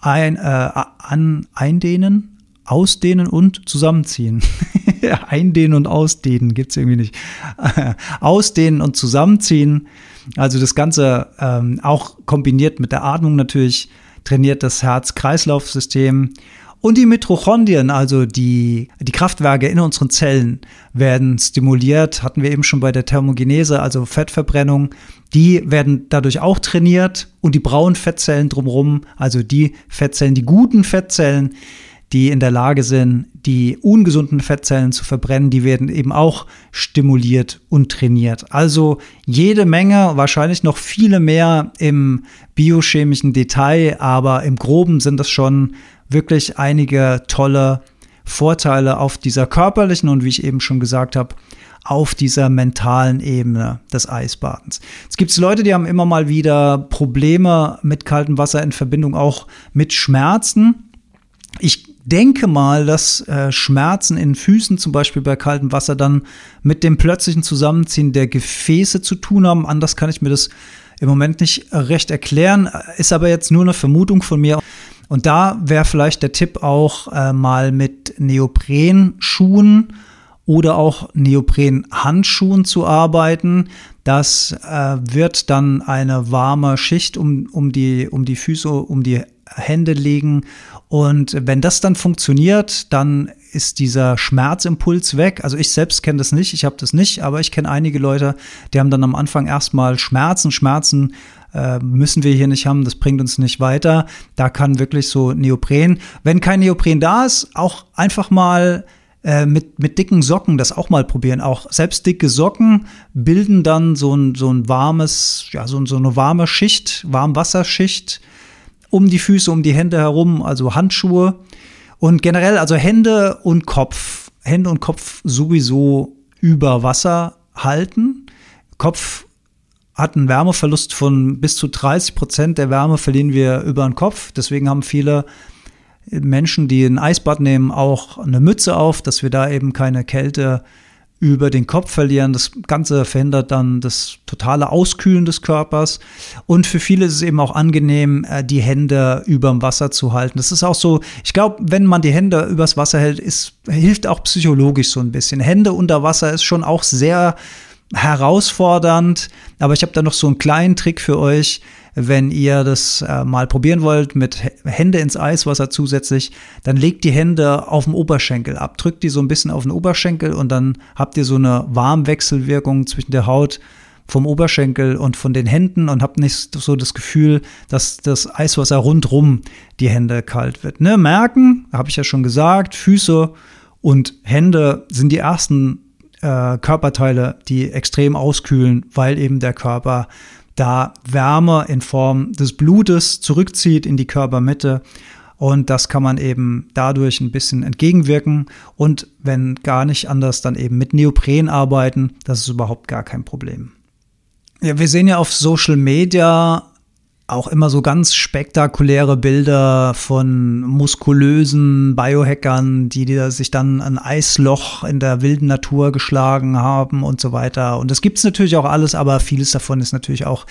ein, 0.00 0.36
äh, 0.36 0.38
an, 0.40 1.48
eindehnen, 1.52 2.38
ausdehnen 2.64 3.26
und 3.26 3.68
zusammenziehen. 3.68 4.40
eindehnen 5.28 5.74
und 5.74 5.86
ausdehnen 5.86 6.54
gibt 6.54 6.70
es 6.70 6.78
irgendwie 6.78 6.96
nicht. 6.96 7.14
ausdehnen 8.20 8.80
und 8.80 8.96
zusammenziehen. 8.96 9.86
Also 10.34 10.58
das 10.58 10.74
Ganze 10.74 11.28
ähm, 11.38 11.78
auch 11.82 12.16
kombiniert 12.24 12.80
mit 12.80 12.90
der 12.90 13.04
Atmung 13.04 13.36
natürlich 13.36 13.90
trainiert 14.24 14.62
das 14.62 14.82
Herz-Kreislauf-System 14.82 16.32
und 16.80 16.96
die 16.96 17.06
Mitochondrien, 17.06 17.90
also 17.90 18.24
die, 18.24 18.88
die 19.00 19.12
Kraftwerke 19.12 19.66
in 19.66 19.80
unseren 19.80 20.10
Zellen, 20.10 20.60
werden 20.92 21.38
stimuliert, 21.38 22.22
hatten 22.22 22.42
wir 22.42 22.52
eben 22.52 22.62
schon 22.62 22.80
bei 22.80 22.92
der 22.92 23.04
Thermogenese, 23.04 23.80
also 23.80 24.04
Fettverbrennung. 24.04 24.90
Die 25.34 25.62
werden 25.70 26.06
dadurch 26.08 26.40
auch 26.40 26.58
trainiert 26.60 27.28
und 27.40 27.54
die 27.54 27.60
braunen 27.60 27.96
Fettzellen 27.96 28.48
drumherum, 28.48 29.02
also 29.16 29.42
die 29.42 29.74
Fettzellen, 29.88 30.34
die 30.34 30.42
guten 30.42 30.84
Fettzellen, 30.84 31.54
die 32.12 32.30
in 32.30 32.40
der 32.40 32.50
Lage 32.50 32.82
sind, 32.82 33.26
die 33.34 33.76
ungesunden 33.76 34.40
Fettzellen 34.40 34.92
zu 34.92 35.04
verbrennen, 35.04 35.50
die 35.50 35.62
werden 35.62 35.88
eben 35.88 36.12
auch 36.12 36.46
stimuliert 36.70 37.60
und 37.68 37.90
trainiert. 37.90 38.52
Also 38.52 38.98
jede 39.26 39.66
Menge, 39.66 40.12
wahrscheinlich 40.14 40.62
noch 40.62 40.78
viele 40.78 41.20
mehr 41.20 41.72
im 41.78 42.24
biochemischen 42.54 43.32
Detail, 43.32 44.00
aber 44.00 44.42
im 44.44 44.56
groben 44.56 45.00
sind 45.00 45.18
das 45.18 45.28
schon 45.28 45.74
wirklich 46.08 46.58
einige 46.58 47.22
tolle 47.28 47.82
Vorteile 48.24 48.98
auf 48.98 49.18
dieser 49.18 49.46
körperlichen 49.46 50.08
und 50.08 50.24
wie 50.24 50.28
ich 50.28 50.44
eben 50.44 50.60
schon 50.60 50.80
gesagt 50.80 51.16
habe, 51.16 51.34
auf 51.84 52.14
dieser 52.14 52.50
mentalen 52.50 53.20
Ebene 53.20 53.80
des 53.92 54.08
Eisbadens. 54.08 54.80
Es 55.08 55.16
gibt 55.16 55.34
Leute, 55.38 55.62
die 55.62 55.72
haben 55.72 55.86
immer 55.86 56.04
mal 56.04 56.28
wieder 56.28 56.76
Probleme 56.76 57.78
mit 57.82 58.04
kaltem 58.04 58.36
Wasser 58.36 58.62
in 58.62 58.72
Verbindung 58.72 59.14
auch 59.14 59.46
mit 59.72 59.94
Schmerzen. 59.94 60.90
Ich 61.60 61.94
denke 62.04 62.46
mal, 62.46 62.84
dass 62.84 63.20
äh, 63.28 63.52
Schmerzen 63.52 64.18
in 64.18 64.34
Füßen 64.34 64.76
zum 64.76 64.92
Beispiel 64.92 65.22
bei 65.22 65.36
kaltem 65.36 65.72
Wasser 65.72 65.96
dann 65.96 66.22
mit 66.62 66.84
dem 66.84 66.98
plötzlichen 66.98 67.42
Zusammenziehen 67.42 68.12
der 68.12 68.26
Gefäße 68.26 69.00
zu 69.00 69.14
tun 69.14 69.46
haben. 69.46 69.66
Anders 69.66 69.96
kann 69.96 70.10
ich 70.10 70.20
mir 70.20 70.30
das 70.30 70.50
im 71.00 71.08
Moment 71.08 71.40
nicht 71.40 71.66
recht 71.72 72.10
erklären, 72.10 72.68
ist 72.96 73.12
aber 73.12 73.28
jetzt 73.28 73.50
nur 73.50 73.62
eine 73.62 73.72
Vermutung 73.72 74.22
von 74.22 74.40
mir. 74.40 74.58
Und 75.08 75.26
da 75.26 75.60
wäre 75.64 75.84
vielleicht 75.84 76.22
der 76.22 76.32
Tipp 76.32 76.62
auch 76.62 77.08
äh, 77.12 77.32
mal 77.32 77.72
mit 77.72 78.14
Neoprenschuhen 78.18 79.94
oder 80.44 80.76
auch 80.76 81.10
Neoprenhandschuhen 81.14 82.64
zu 82.64 82.86
arbeiten. 82.86 83.68
Das 84.04 84.52
äh, 84.52 84.96
wird 85.00 85.50
dann 85.50 85.82
eine 85.82 86.30
warme 86.30 86.76
Schicht 86.78 87.16
um, 87.16 87.48
um, 87.52 87.72
die, 87.72 88.08
um 88.08 88.24
die 88.24 88.36
Füße, 88.36 88.70
um 88.70 89.02
die 89.02 89.22
Hände 89.46 89.92
legen. 89.92 90.44
Und 90.88 91.36
wenn 91.38 91.60
das 91.60 91.80
dann 91.80 91.94
funktioniert, 91.94 92.92
dann 92.92 93.30
ist 93.52 93.78
dieser 93.78 94.16
Schmerzimpuls 94.16 95.16
weg. 95.16 95.44
Also 95.44 95.56
ich 95.56 95.70
selbst 95.70 96.02
kenne 96.02 96.18
das 96.18 96.32
nicht, 96.32 96.54
ich 96.54 96.64
habe 96.64 96.76
das 96.78 96.92
nicht, 96.92 97.22
aber 97.22 97.40
ich 97.40 97.50
kenne 97.50 97.70
einige 97.70 97.98
Leute, 97.98 98.34
die 98.72 98.80
haben 98.80 98.90
dann 98.90 99.04
am 99.04 99.14
Anfang 99.14 99.46
erstmal 99.46 99.98
Schmerzen. 99.98 100.50
Schmerzen 100.50 101.14
äh, 101.54 101.78
müssen 101.78 102.22
wir 102.22 102.34
hier 102.34 102.46
nicht 102.48 102.66
haben, 102.66 102.84
das 102.84 102.94
bringt 102.94 103.20
uns 103.20 103.38
nicht 103.38 103.60
weiter. 103.60 104.06
Da 104.36 104.50
kann 104.50 104.78
wirklich 104.78 105.08
so 105.08 105.32
Neopren, 105.32 105.98
wenn 106.22 106.40
kein 106.40 106.60
Neopren 106.60 107.00
da 107.00 107.24
ist, 107.24 107.50
auch 107.54 107.86
einfach 107.94 108.30
mal 108.30 108.84
äh, 109.24 109.46
mit, 109.46 109.78
mit 109.78 109.98
dicken 109.98 110.22
Socken 110.22 110.58
das 110.58 110.72
auch 110.72 110.90
mal 110.90 111.04
probieren. 111.04 111.40
Auch 111.40 111.70
selbst 111.70 112.06
dicke 112.06 112.28
Socken 112.28 112.86
bilden 113.14 113.62
dann 113.62 113.96
so 113.96 114.14
ein, 114.14 114.34
so 114.34 114.52
ein 114.52 114.68
warmes, 114.68 115.46
ja, 115.52 115.66
so, 115.66 115.84
so 115.86 115.96
eine 115.96 116.16
warme 116.16 116.46
Schicht, 116.46 117.04
Warmwasserschicht 117.10 118.20
um 118.90 119.08
die 119.08 119.18
Füße, 119.18 119.50
um 119.50 119.62
die 119.62 119.74
Hände 119.74 119.98
herum, 119.98 120.42
also 120.42 120.74
Handschuhe. 120.74 121.40
Und 121.98 122.22
generell, 122.22 122.58
also 122.58 122.76
Hände 122.76 123.38
und 123.42 123.66
Kopf, 123.66 124.30
Hände 124.42 124.70
und 124.70 124.80
Kopf 124.80 125.20
sowieso 125.24 126.16
über 126.40 126.82
Wasser 126.82 127.36
halten. 127.54 128.26
Kopf 128.78 129.26
hat 129.98 130.16
einen 130.16 130.28
Wärmeverlust 130.28 130.94
von 130.94 131.40
bis 131.40 131.56
zu 131.56 131.68
30 131.68 132.14
Prozent 132.14 132.58
der 132.58 132.70
Wärme 132.70 132.96
verlieren 132.96 133.32
wir 133.32 133.62
über 133.62 133.84
den 133.84 133.96
Kopf. 133.96 134.32
Deswegen 134.32 134.68
haben 134.68 134.82
viele 134.82 135.26
Menschen, 136.10 136.68
die 136.68 136.84
ein 136.84 136.98
Eisbad 136.98 137.40
nehmen, 137.40 137.70
auch 137.70 138.18
eine 138.18 138.40
Mütze 138.40 138.76
auf, 138.76 139.02
dass 139.02 139.22
wir 139.22 139.30
da 139.30 139.50
eben 139.50 139.72
keine 139.72 140.04
Kälte 140.04 140.62
über 141.20 141.50
den 141.50 141.66
Kopf 141.66 141.90
verlieren. 141.90 142.32
Das 142.32 142.52
Ganze 142.68 143.04
verhindert 143.04 143.50
dann 143.50 143.80
das 143.80 144.18
totale 144.26 144.70
Auskühlen 144.70 145.24
des 145.24 145.42
Körpers. 145.42 145.98
Und 146.46 146.66
für 146.66 146.78
viele 146.78 147.06
ist 147.06 147.14
es 147.14 147.22
eben 147.22 147.40
auch 147.40 147.56
angenehm, 147.56 148.24
äh, 148.24 148.44
die 148.44 148.62
Hände 148.62 149.24
überm 149.26 149.60
Wasser 149.60 149.90
zu 149.90 150.12
halten. 150.12 150.38
Das 150.38 150.52
ist 150.52 150.62
auch 150.62 150.76
so, 150.76 151.00
ich 151.24 151.32
glaube, 151.32 151.56
wenn 151.60 151.86
man 151.86 152.02
die 152.02 152.12
Hände 152.12 152.44
übers 152.44 152.76
Wasser 152.76 153.00
hält, 153.00 153.18
ist, 153.18 153.54
hilft 153.68 154.06
auch 154.06 154.22
psychologisch 154.22 154.90
so 154.90 155.00
ein 155.00 155.10
bisschen. 155.10 155.40
Hände 155.40 155.72
unter 155.72 156.04
Wasser 156.04 156.32
ist 156.32 156.44
schon 156.44 156.62
auch 156.62 156.84
sehr 156.84 157.34
herausfordernd. 157.94 159.28
Aber 159.58 159.74
ich 159.74 159.82
habe 159.82 159.92
da 159.92 160.02
noch 160.02 160.12
so 160.12 160.26
einen 160.26 160.38
kleinen 160.38 160.76
Trick 160.76 161.00
für 161.00 161.18
euch 161.18 161.60
wenn 162.00 162.30
ihr 162.30 162.62
das 162.62 163.02
äh, 163.02 163.24
mal 163.24 163.48
probieren 163.48 163.82
wollt 163.82 164.14
mit 164.14 164.40
Hände 164.64 164.98
ins 164.98 165.16
Eiswasser 165.16 165.68
zusätzlich, 165.68 166.30
dann 166.62 166.76
legt 166.76 167.02
die 167.02 167.10
Hände 167.10 167.66
auf 167.68 167.84
dem 167.84 167.94
Oberschenkel 167.94 168.56
ab, 168.56 168.78
drückt 168.78 169.02
die 169.02 169.08
so 169.08 169.20
ein 169.20 169.26
bisschen 169.26 169.50
auf 169.50 169.64
den 169.64 169.72
Oberschenkel 169.72 170.32
und 170.32 170.50
dann 170.50 170.78
habt 170.94 171.16
ihr 171.16 171.24
so 171.24 171.34
eine 171.34 171.64
Warmwechselwirkung 171.68 172.86
zwischen 172.86 173.10
der 173.10 173.26
Haut 173.26 173.58
vom 174.06 174.26
Oberschenkel 174.26 174.96
und 174.96 175.16
von 175.16 175.32
den 175.32 175.46
Händen 175.46 175.88
und 175.88 176.02
habt 176.02 176.18
nicht 176.18 176.54
so 176.54 176.76
das 176.76 176.94
Gefühl, 176.94 177.42
dass 177.68 177.98
das 177.98 178.32
Eiswasser 178.32 178.76
rundrum 178.76 179.42
die 179.80 179.90
Hände 179.90 180.22
kalt 180.22 180.62
wird. 180.62 180.80
Ne? 180.80 180.96
Merken, 180.96 181.66
habe 181.72 181.90
ich 181.90 181.96
ja 181.96 182.04
schon 182.04 182.22
gesagt, 182.22 182.76
Füße 182.76 183.32
und 183.80 184.14
Hände 184.22 184.86
sind 184.90 185.10
die 185.10 185.18
ersten 185.18 185.87
äh, 186.22 186.58
Körperteile, 186.58 187.38
die 187.48 187.70
extrem 187.70 188.16
auskühlen, 188.16 188.86
weil 188.92 189.18
eben 189.18 189.40
der 189.40 189.52
Körper 189.52 190.08
da 190.56 190.92
Wärme 191.08 191.66
in 191.68 191.80
Form 191.80 192.32
des 192.32 192.56
Blutes 192.56 193.20
zurückzieht 193.20 193.86
in 193.86 193.96
die 193.96 194.06
Körpermitte. 194.06 194.82
Und 195.36 195.70
das 195.70 195.88
kann 195.88 196.02
man 196.02 196.18
eben 196.18 196.68
dadurch 196.74 197.20
ein 197.20 197.30
bisschen 197.30 197.62
entgegenwirken. 197.62 198.46
Und 198.74 199.06
wenn 199.20 199.54
gar 199.56 199.84
nicht 199.84 200.10
anders, 200.10 200.42
dann 200.42 200.56
eben 200.56 200.76
mit 200.76 200.92
Neopren 200.92 201.48
arbeiten. 201.48 202.16
Das 202.24 202.40
ist 202.40 202.48
überhaupt 202.48 202.88
gar 202.88 203.04
kein 203.04 203.24
Problem. 203.24 203.70
Ja, 204.60 204.78
wir 204.78 204.88
sehen 204.88 205.06
ja 205.06 205.18
auf 205.18 205.32
Social 205.32 205.76
Media 205.76 206.64
auch 207.28 207.46
immer 207.46 207.68
so 207.68 207.82
ganz 207.82 208.14
spektakuläre 208.14 209.18
Bilder 209.18 209.92
von 209.92 210.62
muskulösen 210.62 211.94
Biohackern, 211.94 212.88
die, 212.88 213.04
die 213.04 213.30
sich 213.30 213.50
dann 213.50 213.82
ein 213.82 213.98
Eisloch 213.98 214.82
in 214.82 214.98
der 214.98 215.20
wilden 215.20 215.46
Natur 215.46 215.92
geschlagen 215.92 216.56
haben 216.56 217.02
und 217.02 217.20
so 217.20 217.30
weiter. 217.32 217.78
Und 217.78 217.90
das 217.90 218.00
gibt's 218.00 218.24
natürlich 218.24 218.56
auch 218.56 218.64
alles, 218.64 218.94
aber 218.94 219.20
vieles 219.20 219.50
davon 219.50 219.80
ist 219.80 219.92
natürlich 219.92 220.24
auch 220.24 220.46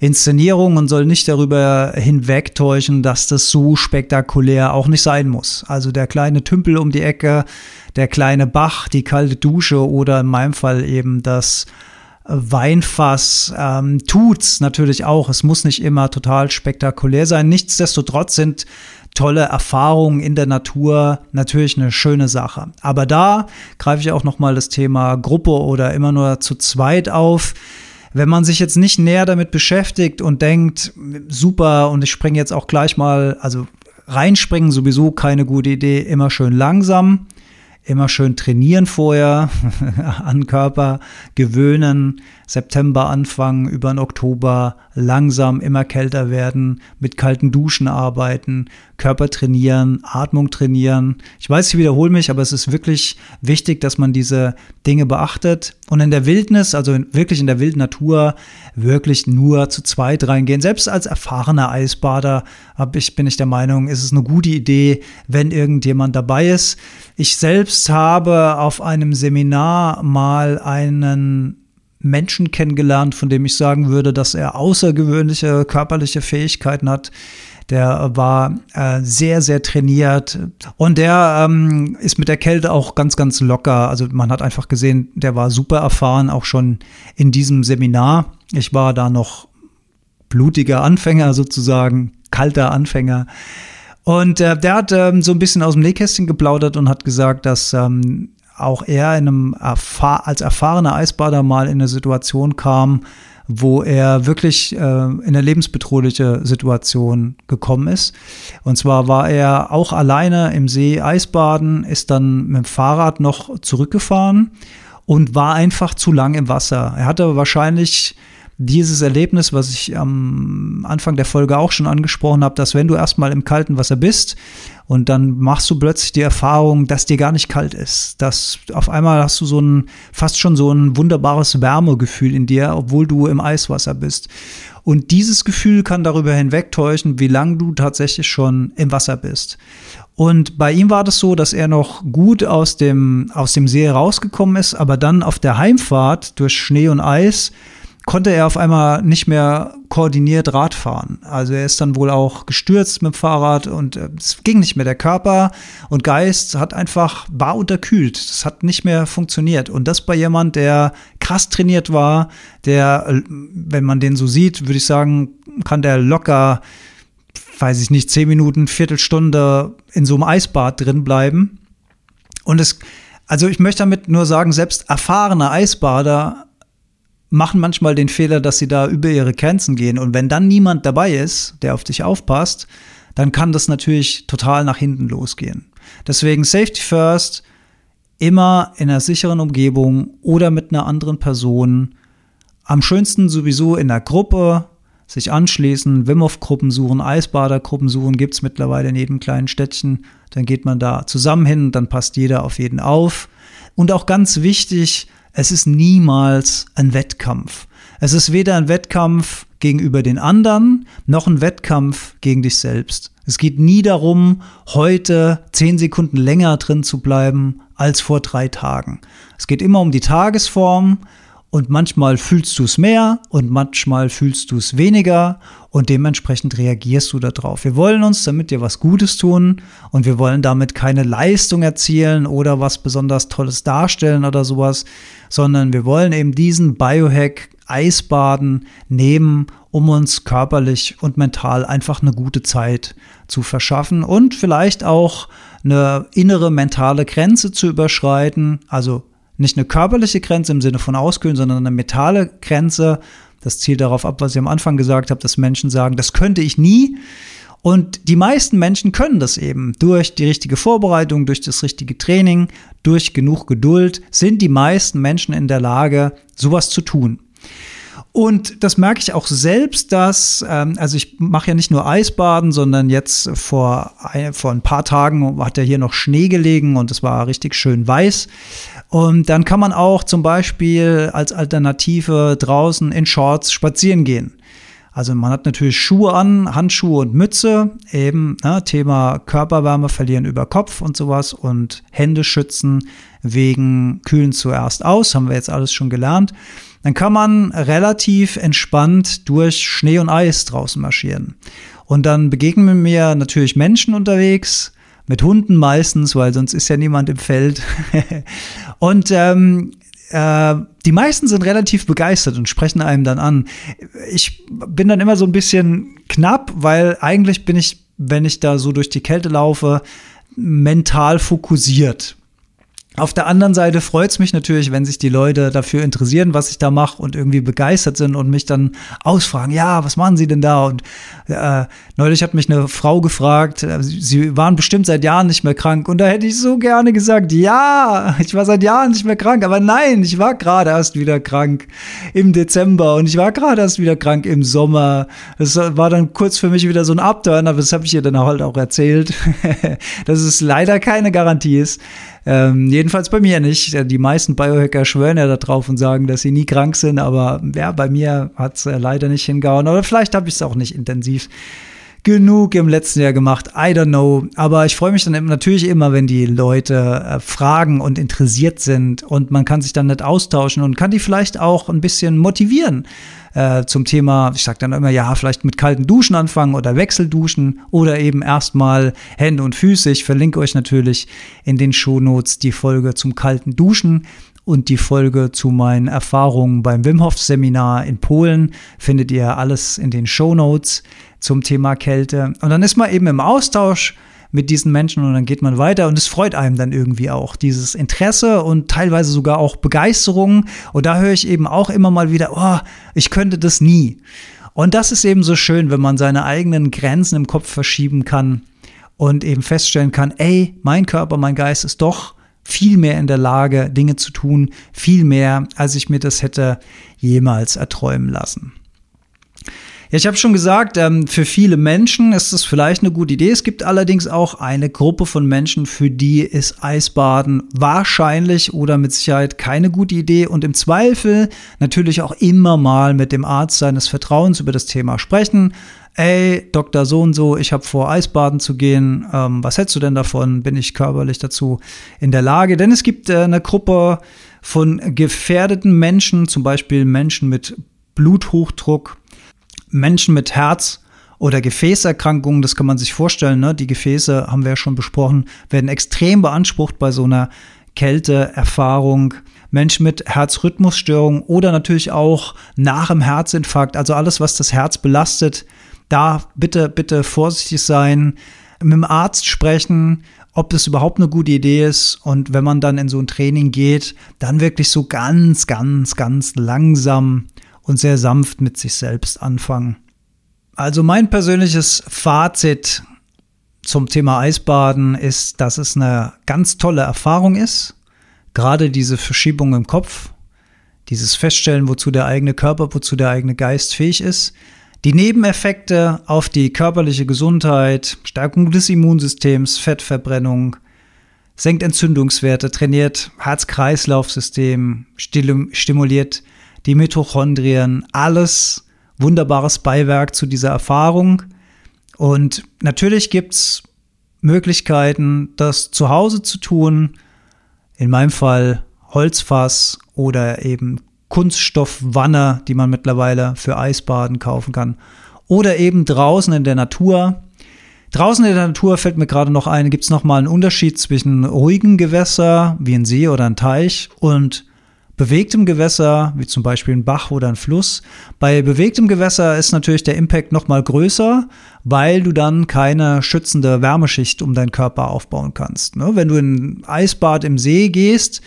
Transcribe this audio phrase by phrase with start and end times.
[0.00, 5.64] Inszenierung und soll nicht darüber hinwegtäuschen, dass das so spektakulär auch nicht sein muss.
[5.66, 7.46] Also der kleine Tümpel um die Ecke,
[7.96, 11.64] der kleine Bach, die kalte Dusche oder in meinem Fall eben das
[12.28, 15.30] Weinfass ähm, tut's natürlich auch.
[15.30, 17.48] Es muss nicht immer total spektakulär sein.
[17.48, 18.66] Nichtsdestotrotz sind
[19.14, 22.68] tolle Erfahrungen in der Natur natürlich eine schöne Sache.
[22.82, 23.46] Aber da
[23.78, 27.54] greife ich auch noch mal das Thema Gruppe oder immer nur zu zweit auf.
[28.12, 30.92] Wenn man sich jetzt nicht näher damit beschäftigt und denkt,
[31.28, 33.66] super, und ich springe jetzt auch gleich mal, also
[34.06, 37.26] reinspringen sowieso keine gute Idee, immer schön langsam
[37.88, 39.48] immer schön trainieren vorher,
[40.24, 41.00] an Körper
[41.34, 48.66] gewöhnen, September anfangen, über den Oktober langsam immer kälter werden, mit kalten Duschen arbeiten,
[48.98, 51.16] Körper trainieren, Atmung trainieren.
[51.40, 54.54] Ich weiß, ich wiederhole mich, aber es ist wirklich wichtig, dass man diese
[54.86, 58.34] Dinge beachtet und in der Wildnis, also wirklich in der wilden Natur,
[58.74, 60.60] wirklich nur zu zweit reingehen.
[60.60, 62.44] Selbst als erfahrener Eisbader
[62.94, 66.78] ich, bin ich der Meinung, ist es eine gute Idee, wenn irgendjemand dabei ist.
[67.16, 71.64] Ich selbst habe auf einem Seminar mal einen
[72.00, 77.10] Menschen kennengelernt, von dem ich sagen würde, dass er außergewöhnliche körperliche Fähigkeiten hat.
[77.70, 80.38] Der war äh, sehr, sehr trainiert
[80.76, 83.90] und der ähm, ist mit der Kälte auch ganz, ganz locker.
[83.90, 86.78] Also man hat einfach gesehen, der war super erfahren, auch schon
[87.14, 88.32] in diesem Seminar.
[88.52, 89.48] Ich war da noch
[90.30, 93.26] blutiger Anfänger sozusagen, kalter Anfänger.
[94.04, 97.44] Und äh, der hat ähm, so ein bisschen aus dem Nähkästchen geplaudert und hat gesagt,
[97.44, 103.02] dass ähm, auch er in einem erfahr als erfahrener Eisbader mal in eine Situation kam,
[103.48, 108.14] wo er wirklich äh, in eine lebensbedrohliche Situation gekommen ist.
[108.62, 113.58] Und zwar war er auch alleine im See Eisbaden, ist dann mit dem Fahrrad noch
[113.60, 114.50] zurückgefahren
[115.06, 116.94] und war einfach zu lang im Wasser.
[116.96, 118.14] Er hatte wahrscheinlich
[118.60, 122.96] dieses Erlebnis, was ich am Anfang der Folge auch schon angesprochen habe, dass wenn du
[122.96, 124.34] erstmal im kalten Wasser bist
[124.86, 128.88] und dann machst du plötzlich die Erfahrung, dass dir gar nicht kalt ist, dass auf
[128.88, 133.28] einmal hast du so ein fast schon so ein wunderbares Wärmegefühl in dir, obwohl du
[133.28, 134.28] im Eiswasser bist.
[134.82, 139.56] Und dieses Gefühl kann darüber hinwegtäuschen, wie lange du tatsächlich schon im Wasser bist.
[140.16, 143.88] Und bei ihm war das so, dass er noch gut aus dem, aus dem See
[143.88, 147.52] rausgekommen ist, aber dann auf der Heimfahrt durch Schnee und Eis
[148.08, 151.18] konnte er auf einmal nicht mehr koordiniert Rad fahren.
[151.20, 154.76] Also er ist dann wohl auch gestürzt mit dem Fahrrad und äh, es ging nicht
[154.76, 154.86] mehr.
[154.86, 155.50] Der Körper
[155.90, 158.16] und Geist hat einfach, war unterkühlt.
[158.16, 159.68] Das hat nicht mehr funktioniert.
[159.68, 162.30] Und das bei jemand, der krass trainiert war,
[162.64, 165.34] der, äh, wenn man den so sieht, würde ich sagen,
[165.66, 166.62] kann der locker,
[167.58, 171.58] weiß ich nicht, zehn Minuten, Viertelstunde in so einem Eisbad drin bleiben.
[172.44, 172.78] Und es,
[173.26, 176.47] also ich möchte damit nur sagen, selbst erfahrene Eisbader
[177.30, 179.98] machen manchmal den Fehler, dass sie da über ihre Grenzen gehen.
[179.98, 182.66] Und wenn dann niemand dabei ist, der auf dich aufpasst,
[183.14, 185.66] dann kann das natürlich total nach hinten losgehen.
[186.06, 187.42] Deswegen Safety First,
[188.18, 191.94] immer in einer sicheren Umgebung oder mit einer anderen Person.
[192.64, 194.66] Am schönsten sowieso in der Gruppe,
[195.06, 200.04] sich anschließen, Wim Hof Gruppen suchen, Eisbadergruppen suchen, gibt es mittlerweile in jedem kleinen Städtchen.
[200.30, 203.28] Dann geht man da zusammen hin, dann passt jeder auf jeden auf.
[203.74, 207.68] Und auch ganz wichtig, es ist niemals ein Wettkampf.
[208.00, 213.12] Es ist weder ein Wettkampf gegenüber den anderen, noch ein Wettkampf gegen dich selbst.
[213.24, 219.00] Es geht nie darum, heute zehn Sekunden länger drin zu bleiben als vor drei Tagen.
[219.38, 220.98] Es geht immer um die Tagesform
[221.50, 227.12] und manchmal fühlst du es mehr und manchmal fühlst du es weniger und dementsprechend reagierst
[227.12, 227.64] du darauf.
[227.64, 232.26] Wir wollen uns damit dir was Gutes tun und wir wollen damit keine Leistung erzielen
[232.26, 234.84] oder was besonders Tolles darstellen oder sowas,
[235.30, 242.12] sondern wir wollen eben diesen Biohack Eisbaden nehmen, um uns körperlich und mental einfach eine
[242.12, 242.94] gute Zeit
[243.26, 245.28] zu verschaffen und vielleicht auch
[245.64, 249.07] eine innere mentale Grenze zu überschreiten, also
[249.38, 253.00] nicht eine körperliche Grenze im Sinne von Auskühlen, sondern eine mentale Grenze.
[253.40, 256.42] Das zielt darauf ab, was ich am Anfang gesagt habe, dass Menschen sagen, das könnte
[256.42, 256.98] ich nie.
[257.62, 259.72] Und die meisten Menschen können das eben.
[259.78, 262.48] Durch die richtige Vorbereitung, durch das richtige Training,
[262.82, 267.20] durch genug Geduld sind die meisten Menschen in der Lage, sowas zu tun.
[268.12, 272.52] Und das merke ich auch selbst, dass, ähm, also ich mache ja nicht nur Eisbaden,
[272.52, 276.90] sondern jetzt vor, ein, vor ein paar Tagen hat ja hier noch Schnee gelegen und
[276.90, 278.28] es war richtig schön weiß.
[278.88, 284.34] Und dann kann man auch zum Beispiel als Alternative draußen in Shorts spazieren gehen.
[284.92, 290.46] Also man hat natürlich Schuhe an, Handschuhe und Mütze, eben ne, Thema Körperwärme verlieren über
[290.46, 292.88] Kopf und sowas und Hände schützen
[293.22, 296.32] wegen Kühlen zuerst aus, haben wir jetzt alles schon gelernt.
[296.82, 301.36] Dann kann man relativ entspannt durch Schnee und Eis draußen marschieren.
[301.84, 304.72] Und dann begegnen mir natürlich Menschen unterwegs,
[305.08, 307.62] mit Hunden meistens, weil sonst ist ja niemand im Feld.
[308.78, 309.72] und ähm,
[310.10, 313.48] äh, die meisten sind relativ begeistert und sprechen einem dann an.
[314.10, 318.58] Ich bin dann immer so ein bisschen knapp, weil eigentlich bin ich, wenn ich da
[318.58, 319.82] so durch die Kälte laufe,
[320.36, 322.17] mental fokussiert.
[322.98, 326.50] Auf der anderen Seite freut es mich natürlich, wenn sich die Leute dafür interessieren, was
[326.50, 330.26] ich da mache und irgendwie begeistert sind und mich dann ausfragen, ja, was machen Sie
[330.26, 330.66] denn da?
[330.66, 330.82] Und
[331.26, 331.64] äh,
[331.96, 335.88] neulich hat mich eine Frau gefragt, äh, sie waren bestimmt seit Jahren nicht mehr krank
[335.88, 339.44] und da hätte ich so gerne gesagt, ja, ich war seit Jahren nicht mehr krank,
[339.44, 341.68] aber nein, ich war gerade erst wieder krank
[342.14, 345.06] im Dezember und ich war gerade erst wieder krank im Sommer.
[345.38, 348.02] Das war dann kurz für mich wieder so ein Upturn, aber das habe ich ihr
[348.02, 349.12] dann halt auch erzählt,
[350.06, 351.80] dass es leider keine Garantie ist.
[352.30, 353.90] Ähm, jedenfalls bei mir nicht.
[353.90, 357.72] Die meisten Biohacker schwören ja darauf und sagen, dass sie nie krank sind, aber ja,
[357.72, 359.66] bei mir hat es äh, leider nicht hingehauen.
[359.66, 361.30] Oder vielleicht habe ich es auch nicht intensiv
[362.04, 363.48] genug im letzten Jahr gemacht.
[363.54, 364.26] I don't know.
[364.36, 369.02] Aber ich freue mich dann natürlich immer, wenn die Leute äh, fragen und interessiert sind
[369.02, 372.86] und man kann sich dann nicht austauschen und kann die vielleicht auch ein bisschen motivieren
[373.34, 377.60] äh, zum Thema, ich sage dann immer, ja, vielleicht mit kalten Duschen anfangen oder Wechselduschen
[377.70, 379.90] oder eben erstmal Hände und Füße.
[379.90, 381.06] Ich verlinke euch natürlich
[381.44, 384.06] in den Shownotes die Folge zum kalten Duschen
[384.48, 389.76] und die Folge zu meinen Erfahrungen beim Wim Hof Seminar in Polen findet ihr alles
[389.76, 390.82] in den Show Notes
[391.20, 392.32] zum Thema Kälte.
[392.40, 393.94] Und dann ist man eben im Austausch
[394.32, 397.36] mit diesen Menschen und dann geht man weiter und es freut einem dann irgendwie auch
[397.36, 402.10] dieses Interesse und teilweise sogar auch Begeisterung und da höre ich eben auch immer mal
[402.10, 403.98] wieder, oh, ich könnte das nie.
[404.54, 408.40] Und das ist eben so schön, wenn man seine eigenen Grenzen im Kopf verschieben kann
[408.96, 412.14] und eben feststellen kann, ey, mein Körper, mein Geist ist doch
[412.48, 416.58] viel mehr in der Lage, Dinge zu tun, viel mehr, als ich mir das hätte
[416.96, 418.54] jemals erträumen lassen.
[419.90, 423.30] Ja, ich habe schon gesagt, ähm, für viele Menschen ist das vielleicht eine gute Idee.
[423.30, 428.92] Es gibt allerdings auch eine Gruppe von Menschen, für die ist Eisbaden wahrscheinlich oder mit
[428.92, 433.88] Sicherheit keine gute Idee und im Zweifel natürlich auch immer mal mit dem Arzt seines
[433.88, 435.54] Vertrauens über das Thema sprechen.
[435.94, 436.84] Ey, Dr.
[436.84, 439.06] So und so, ich habe vor, Eisbaden zu gehen.
[439.10, 440.42] Ähm, was hältst du denn davon?
[440.42, 441.60] Bin ich körperlich dazu
[441.98, 442.58] in der Lage?
[442.58, 444.00] Denn es gibt äh, eine Gruppe
[444.42, 447.56] von gefährdeten Menschen, zum Beispiel Menschen mit
[447.94, 448.98] Bluthochdruck.
[449.70, 450.80] Menschen mit Herz-
[451.18, 453.54] oder Gefäßerkrankungen, das kann man sich vorstellen, ne?
[453.54, 457.30] die Gefäße, haben wir ja schon besprochen, werden extrem beansprucht bei so einer
[457.74, 459.14] Kälteerfahrung.
[459.50, 465.46] Menschen mit Herzrhythmusstörungen oder natürlich auch nach dem Herzinfarkt, also alles, was das Herz belastet,
[465.88, 468.14] da bitte, bitte vorsichtig sein,
[468.62, 470.04] mit dem Arzt sprechen,
[470.34, 473.50] ob das überhaupt eine gute Idee ist und wenn man dann in so ein Training
[473.50, 477.26] geht, dann wirklich so ganz, ganz, ganz langsam
[477.68, 479.76] und sehr sanft mit sich selbst anfangen.
[480.56, 482.82] Also mein persönliches Fazit
[483.62, 487.74] zum Thema Eisbaden ist, dass es eine ganz tolle Erfahrung ist.
[488.32, 490.10] Gerade diese Verschiebung im Kopf,
[490.88, 494.32] dieses Feststellen, wozu der eigene Körper, wozu der eigene Geist fähig ist.
[494.84, 500.56] Die Nebeneffekte auf die körperliche Gesundheit, Stärkung des Immunsystems, Fettverbrennung,
[501.36, 506.22] senkt Entzündungswerte, trainiert Herz-Kreislauf-System, stimuliert
[506.68, 508.66] die Mitochondrien, alles
[508.98, 511.22] wunderbares Beiwerk zu dieser Erfahrung.
[511.96, 513.62] Und natürlich gibt es
[514.20, 516.90] Möglichkeiten, das zu Hause zu tun.
[517.76, 524.76] In meinem Fall Holzfass oder eben Kunststoffwanne, die man mittlerweile für Eisbaden kaufen kann.
[525.26, 527.22] Oder eben draußen in der Natur.
[527.92, 531.24] Draußen in der Natur fällt mir gerade noch ein, gibt es nochmal einen Unterschied zwischen
[531.24, 534.44] ruhigem Gewässer, wie ein See oder ein Teich, und
[534.98, 537.82] bewegtem Gewässer, wie zum Beispiel ein Bach oder ein Fluss.
[538.18, 541.26] Bei bewegtem Gewässer ist natürlich der Impact noch mal größer,
[541.64, 545.76] weil du dann keine schützende Wärmeschicht um deinen Körper aufbauen kannst.
[545.76, 545.92] Ne?
[545.94, 548.20] Wenn du in ein Eisbad im See gehst,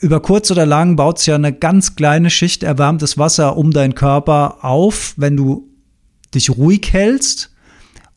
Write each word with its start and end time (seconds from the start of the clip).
über 0.00 0.20
kurz 0.20 0.50
oder 0.50 0.66
lang 0.66 0.96
baut 0.96 1.18
sich 1.18 1.28
ja 1.28 1.36
eine 1.36 1.52
ganz 1.52 1.94
kleine 1.94 2.30
Schicht 2.30 2.64
erwärmtes 2.64 3.18
Wasser 3.18 3.56
um 3.56 3.70
deinen 3.70 3.94
Körper 3.94 4.64
auf, 4.64 5.14
wenn 5.16 5.36
du 5.36 5.68
dich 6.34 6.50
ruhig 6.50 6.92
hältst. 6.92 7.54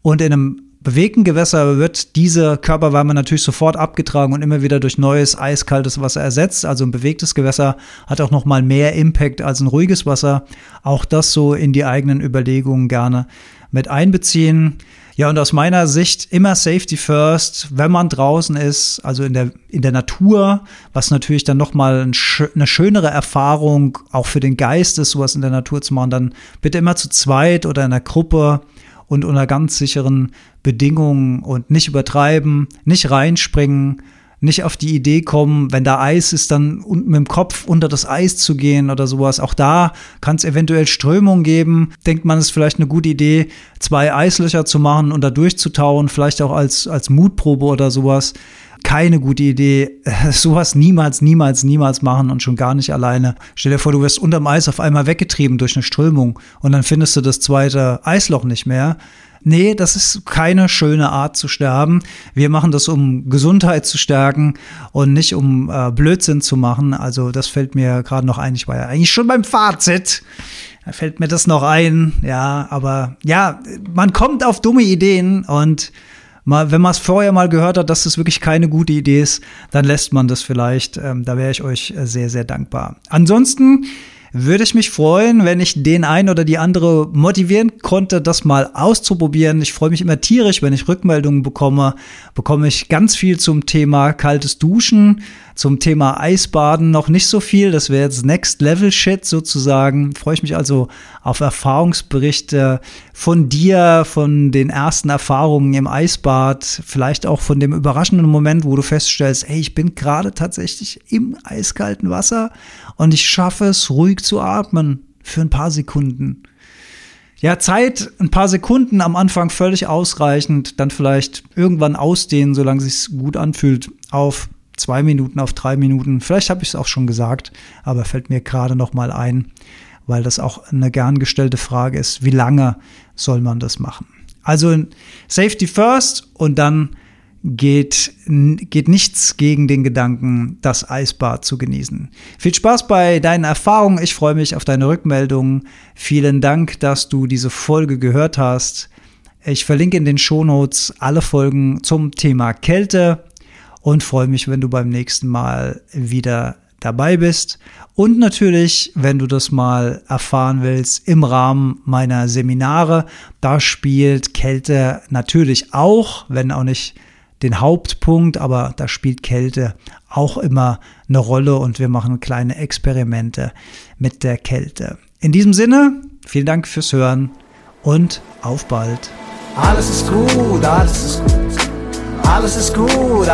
Und 0.01 0.21
in 0.21 0.33
einem 0.33 0.64
bewegten 0.85 1.25
Gewässer 1.25 1.77
wird 1.77 2.15
diese 2.15 2.57
Körperwärme 2.57 3.13
natürlich 3.13 3.43
sofort 3.43 3.75
abgetragen 3.75 4.31
und 4.31 4.41
immer 4.41 4.61
wieder 4.61 4.79
durch 4.79 4.97
neues 4.97 5.37
eiskaltes 5.37 5.99
Wasser 5.99 6.21
ersetzt. 6.21 6.63
Also 6.65 6.85
ein 6.85 6.91
bewegtes 6.91 7.35
Gewässer 7.35 7.75
hat 8.07 8.21
auch 8.21 8.31
noch 8.31 8.45
mal 8.45 8.61
mehr 8.61 8.93
Impact 8.93 9.41
als 9.41 9.59
ein 9.59 9.67
ruhiges 9.67 10.05
Wasser. 10.05 10.45
Auch 10.83 11.03
das 11.03 11.33
so 11.33 11.53
in 11.53 11.73
die 11.73 11.83
eigenen 11.83 12.21
Überlegungen 12.21 12.87
gerne 12.87 13.27
mit 13.71 13.89
einbeziehen. 13.89 14.77
Ja, 15.17 15.29
und 15.29 15.39
aus 15.39 15.53
meiner 15.53 15.87
Sicht 15.87 16.27
immer 16.31 16.55
Safety 16.55 16.97
First, 16.97 17.69
wenn 17.71 17.89
man 17.89 18.09
draußen 18.09 18.55
ist, 18.55 18.99
also 18.99 19.23
in 19.23 19.33
der, 19.33 19.51
in 19.69 19.81
der 19.81 19.93
Natur, 19.93 20.65
was 20.93 21.09
natürlich 21.09 21.45
dann 21.45 21.57
nochmal 21.57 22.01
ein, 22.01 22.13
eine 22.53 22.67
schönere 22.67 23.07
Erfahrung 23.07 23.97
auch 24.11 24.25
für 24.25 24.39
den 24.39 24.55
Geist 24.55 24.99
ist, 24.99 25.11
sowas 25.11 25.33
in 25.33 25.41
der 25.41 25.51
Natur 25.51 25.81
zu 25.81 25.93
machen, 25.93 26.09
dann 26.09 26.33
bitte 26.61 26.77
immer 26.77 26.95
zu 26.95 27.09
zweit 27.09 27.65
oder 27.65 27.85
in 27.85 27.91
einer 27.93 28.01
Gruppe 28.01 28.61
und 29.07 29.25
unter 29.25 29.47
ganz 29.47 29.77
sicheren 29.77 30.31
Bedingungen 30.63 31.43
und 31.43 31.69
nicht 31.69 31.87
übertreiben, 31.87 32.67
nicht 32.85 33.09
reinspringen, 33.11 34.01
nicht 34.41 34.63
auf 34.63 34.77
die 34.77 34.95
Idee 34.95 35.21
kommen, 35.21 35.71
wenn 35.71 35.83
da 35.83 35.99
Eis 35.99 36.33
ist, 36.33 36.51
dann 36.51 36.83
mit 36.87 37.15
dem 37.15 37.27
Kopf 37.27 37.65
unter 37.65 37.87
das 37.87 38.07
Eis 38.07 38.37
zu 38.37 38.55
gehen 38.55 38.89
oder 38.89 39.07
sowas. 39.07 39.39
Auch 39.39 39.53
da 39.53 39.93
kann 40.21 40.35
es 40.35 40.45
eventuell 40.45 40.87
Strömung 40.87 41.43
geben. 41.43 41.91
Denkt 42.05 42.25
man, 42.25 42.37
es 42.37 42.45
ist 42.45 42.51
vielleicht 42.51 42.77
eine 42.77 42.87
gute 42.87 43.09
Idee, 43.09 43.47
zwei 43.79 44.13
Eislöcher 44.13 44.65
zu 44.65 44.79
machen 44.79 45.11
und 45.11 45.23
da 45.23 45.29
durchzutauen, 45.29 46.09
vielleicht 46.09 46.41
auch 46.41 46.51
als, 46.51 46.87
als 46.87 47.09
Mutprobe 47.09 47.65
oder 47.65 47.91
sowas. 47.91 48.33
Keine 48.85 49.19
gute 49.19 49.43
Idee. 49.43 50.01
Sowas 50.31 50.75
niemals, 50.75 51.21
niemals, 51.21 51.63
niemals 51.63 52.01
machen 52.01 52.31
und 52.31 52.41
schon 52.41 52.55
gar 52.55 52.75
nicht 52.75 52.93
alleine. 52.93 53.35
Stell 53.55 53.73
dir 53.73 53.79
vor, 53.79 53.91
du 53.91 54.01
wirst 54.01 54.19
unterm 54.19 54.47
Eis 54.47 54.69
auf 54.69 54.79
einmal 54.79 55.07
weggetrieben 55.07 55.57
durch 55.57 55.75
eine 55.75 55.83
Strömung 55.83 56.39
und 56.61 56.71
dann 56.71 56.83
findest 56.83 57.15
du 57.17 57.21
das 57.21 57.39
zweite 57.39 57.99
Eisloch 58.05 58.45
nicht 58.45 58.65
mehr 58.65 58.97
nee, 59.45 59.75
das 59.75 59.95
ist 59.95 60.25
keine 60.25 60.67
schöne 60.67 61.09
Art 61.09 61.37
zu 61.37 61.47
sterben. 61.47 62.01
Wir 62.33 62.49
machen 62.49 62.71
das, 62.71 62.87
um 62.87 63.29
Gesundheit 63.29 63.85
zu 63.85 63.97
stärken 63.97 64.55
und 64.91 65.13
nicht 65.13 65.35
um 65.35 65.69
äh, 65.69 65.91
Blödsinn 65.91 66.41
zu 66.41 66.57
machen. 66.57 66.93
Also 66.93 67.31
das 67.31 67.47
fällt 67.47 67.75
mir 67.75 68.03
gerade 68.03 68.27
noch 68.27 68.37
ein. 68.37 68.55
Ich 68.55 68.67
war 68.67 68.75
ja 68.75 68.87
eigentlich 68.87 69.11
schon 69.11 69.27
beim 69.27 69.43
Fazit. 69.43 70.23
Da 70.83 70.91
fällt 70.91 71.19
mir 71.19 71.27
das 71.27 71.47
noch 71.47 71.63
ein. 71.63 72.13
Ja, 72.21 72.67
aber 72.69 73.17
ja, 73.23 73.59
man 73.93 74.13
kommt 74.13 74.43
auf 74.43 74.61
dumme 74.61 74.83
Ideen 74.83 75.45
und 75.45 75.91
mal, 76.45 76.71
wenn 76.71 76.81
man 76.81 76.91
es 76.91 76.97
vorher 76.97 77.31
mal 77.31 77.49
gehört 77.49 77.77
hat, 77.77 77.89
dass 77.89 78.03
das 78.03 78.17
wirklich 78.17 78.39
keine 78.39 78.69
gute 78.69 78.93
Idee 78.93 79.21
ist, 79.21 79.43
dann 79.71 79.85
lässt 79.85 80.13
man 80.13 80.27
das 80.27 80.41
vielleicht. 80.41 80.97
Ähm, 80.97 81.25
da 81.25 81.37
wäre 81.37 81.51
ich 81.51 81.61
euch 81.61 81.93
sehr, 82.03 82.29
sehr 82.29 82.45
dankbar. 82.45 82.95
Ansonsten 83.09 83.85
würde 84.37 84.65
ich 84.65 84.75
mich 84.75 84.89
freuen, 84.89 85.45
wenn 85.45 85.61
ich 85.61 85.81
den 85.81 86.03
einen 86.03 86.27
oder 86.27 86.43
die 86.43 86.57
andere 86.57 87.07
motivieren 87.13 87.79
konnte, 87.79 88.21
das 88.21 88.43
mal 88.43 88.69
auszuprobieren. 88.73 89.61
Ich 89.61 89.71
freue 89.71 89.91
mich 89.91 90.01
immer 90.01 90.19
tierisch, 90.19 90.61
wenn 90.61 90.73
ich 90.73 90.89
Rückmeldungen 90.89 91.41
bekomme. 91.41 91.95
Bekomme 92.33 92.67
ich 92.67 92.89
ganz 92.89 93.15
viel 93.15 93.39
zum 93.39 93.65
Thema 93.65 94.11
kaltes 94.11 94.57
Duschen, 94.57 95.21
zum 95.55 95.79
Thema 95.79 96.19
Eisbaden 96.19 96.91
noch 96.91 97.07
nicht 97.07 97.27
so 97.27 97.39
viel. 97.39 97.71
Das 97.71 97.89
wäre 97.89 98.03
jetzt 98.03 98.25
Next 98.25 98.61
Level 98.61 98.91
Shit 98.91 99.23
sozusagen. 99.23 100.13
Freue 100.15 100.33
ich 100.33 100.43
mich 100.43 100.57
also 100.57 100.89
auf 101.25 101.39
Erfahrungsberichte 101.39 102.79
von 103.11 103.49
dir, 103.49 104.03
von 104.05 104.51
den 104.51 104.69
ersten 104.69 105.09
Erfahrungen 105.09 105.73
im 105.73 105.87
Eisbad, 105.87 106.63
vielleicht 106.63 107.25
auch 107.25 107.41
von 107.41 107.59
dem 107.59 107.73
überraschenden 107.73 108.29
Moment, 108.29 108.63
wo 108.63 108.75
du 108.75 108.83
feststellst, 108.83 109.49
hey, 109.49 109.59
ich 109.59 109.73
bin 109.73 109.95
gerade 109.95 110.35
tatsächlich 110.35 111.01
im 111.11 111.35
eiskalten 111.43 112.11
Wasser 112.11 112.51
und 112.95 113.11
ich 113.11 113.27
schaffe 113.27 113.65
es, 113.65 113.89
ruhig 113.89 114.19
zu 114.19 114.39
atmen 114.39 115.01
für 115.23 115.41
ein 115.41 115.49
paar 115.49 115.71
Sekunden. 115.71 116.43
Ja, 117.37 117.57
Zeit, 117.57 118.11
ein 118.19 118.29
paar 118.29 118.47
Sekunden 118.47 119.01
am 119.01 119.15
Anfang 119.15 119.49
völlig 119.49 119.87
ausreichend, 119.87 120.79
dann 120.79 120.91
vielleicht 120.91 121.43
irgendwann 121.55 121.95
ausdehnen, 121.95 122.53
solange 122.53 122.83
es 122.83 123.05
sich 123.05 123.17
gut 123.17 123.35
anfühlt, 123.35 123.89
auf 124.11 124.47
zwei 124.77 125.01
Minuten, 125.01 125.39
auf 125.39 125.53
drei 125.53 125.75
Minuten. 125.75 126.21
Vielleicht 126.21 126.51
habe 126.51 126.61
ich 126.61 126.69
es 126.69 126.75
auch 126.75 126.85
schon 126.85 127.07
gesagt, 127.07 127.51
aber 127.83 128.05
fällt 128.05 128.29
mir 128.29 128.41
gerade 128.41 128.75
noch 128.75 128.93
mal 128.93 129.11
ein, 129.11 129.51
weil 130.07 130.23
das 130.23 130.39
auch 130.39 130.71
eine 130.71 130.91
gern 130.91 131.19
gestellte 131.19 131.57
Frage 131.57 131.99
ist, 131.99 132.23
wie 132.23 132.31
lange 132.31 132.77
soll 133.15 133.41
man 133.41 133.59
das 133.59 133.79
machen? 133.79 134.07
Also 134.43 134.75
Safety 135.27 135.67
first 135.67 136.29
und 136.33 136.55
dann 136.55 136.95
geht, 137.43 138.11
geht 138.25 138.87
nichts 138.87 139.37
gegen 139.37 139.67
den 139.67 139.83
Gedanken, 139.83 140.57
das 140.61 140.89
Eisbad 140.89 141.45
zu 141.45 141.57
genießen. 141.57 142.09
Viel 142.39 142.53
Spaß 142.53 142.87
bei 142.87 143.19
deinen 143.19 143.43
Erfahrungen. 143.43 144.03
Ich 144.03 144.15
freue 144.15 144.33
mich 144.33 144.55
auf 144.55 144.65
deine 144.65 144.87
Rückmeldungen. 144.87 145.67
Vielen 145.93 146.41
Dank, 146.41 146.79
dass 146.79 147.07
du 147.07 147.27
diese 147.27 147.51
Folge 147.51 147.99
gehört 147.99 148.37
hast. 148.37 148.89
Ich 149.43 149.65
verlinke 149.65 149.97
in 149.97 150.05
den 150.05 150.17
Shownotes 150.17 150.93
alle 150.97 151.21
Folgen 151.21 151.83
zum 151.83 152.11
Thema 152.11 152.53
Kälte 152.53 153.23
und 153.81 154.01
freue 154.01 154.27
mich, 154.27 154.47
wenn 154.47 154.61
du 154.61 154.69
beim 154.69 154.89
nächsten 154.89 155.27
Mal 155.27 155.81
wieder 155.93 156.57
dabei 156.79 157.17
bist. 157.17 157.59
Und 157.93 158.19
natürlich, 158.19 158.91
wenn 158.95 159.19
du 159.19 159.27
das 159.27 159.51
mal 159.51 160.03
erfahren 160.07 160.61
willst, 160.61 161.07
im 161.07 161.23
Rahmen 161.23 161.79
meiner 161.85 162.27
Seminare, 162.27 163.05
da 163.41 163.59
spielt 163.59 164.33
Kälte 164.33 165.01
natürlich 165.09 165.73
auch, 165.73 166.25
wenn 166.27 166.51
auch 166.51 166.63
nicht 166.63 166.95
den 167.41 167.59
Hauptpunkt, 167.59 168.37
aber 168.37 168.73
da 168.75 168.87
spielt 168.87 169.23
Kälte 169.23 169.75
auch 170.09 170.37
immer 170.37 170.79
eine 171.07 171.19
Rolle 171.19 171.55
und 171.55 171.79
wir 171.79 171.89
machen 171.89 172.19
kleine 172.19 172.55
Experimente 172.55 173.51
mit 173.97 174.23
der 174.23 174.37
Kälte. 174.37 174.97
In 175.19 175.31
diesem 175.31 175.53
Sinne, 175.53 176.01
vielen 176.25 176.45
Dank 176.45 176.67
fürs 176.67 176.91
Hören 176.93 177.31
und 177.83 178.21
auf 178.41 178.65
bald. 178.65 179.09
Alles 179.55 179.89
ist 179.89 180.09
gut, 180.09 180.63
alles 180.65 181.05
ist 181.05 181.21
gut. 181.21 181.69
Alles 182.27 182.57
ist 182.57 182.73
gut, 182.73 183.29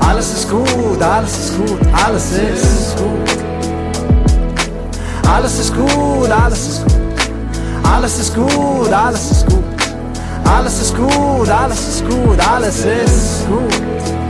alles 0.00 0.32
ist 0.32 0.50
gut. 0.50 1.02
Alles 1.02 1.38
ist 1.38 1.56
gut, 1.56 1.80
alles 2.06 2.32
ist 2.32 2.38
gut, 2.38 2.48
alles 2.48 2.78
ist 2.80 2.96
gut. 2.96 3.42
Alles 5.28 5.58
ist 5.58 5.74
gut, 5.74 6.30
alles 6.30 6.68
ist 6.68 6.84
gut. 6.84 6.92
Alles 7.84 8.18
ist 8.18 8.34
gut, 8.34 8.92
alles 8.92 9.30
ist 9.30 9.46
gut. 9.46 9.64
Alles 10.44 10.80
ist 10.82 10.96
gut, 10.96 11.48
alles 11.48 11.88
ist 11.88 12.08
gut, 12.08 12.38
alles 12.48 12.78
ist 12.84 13.48
gut. 13.48 14.21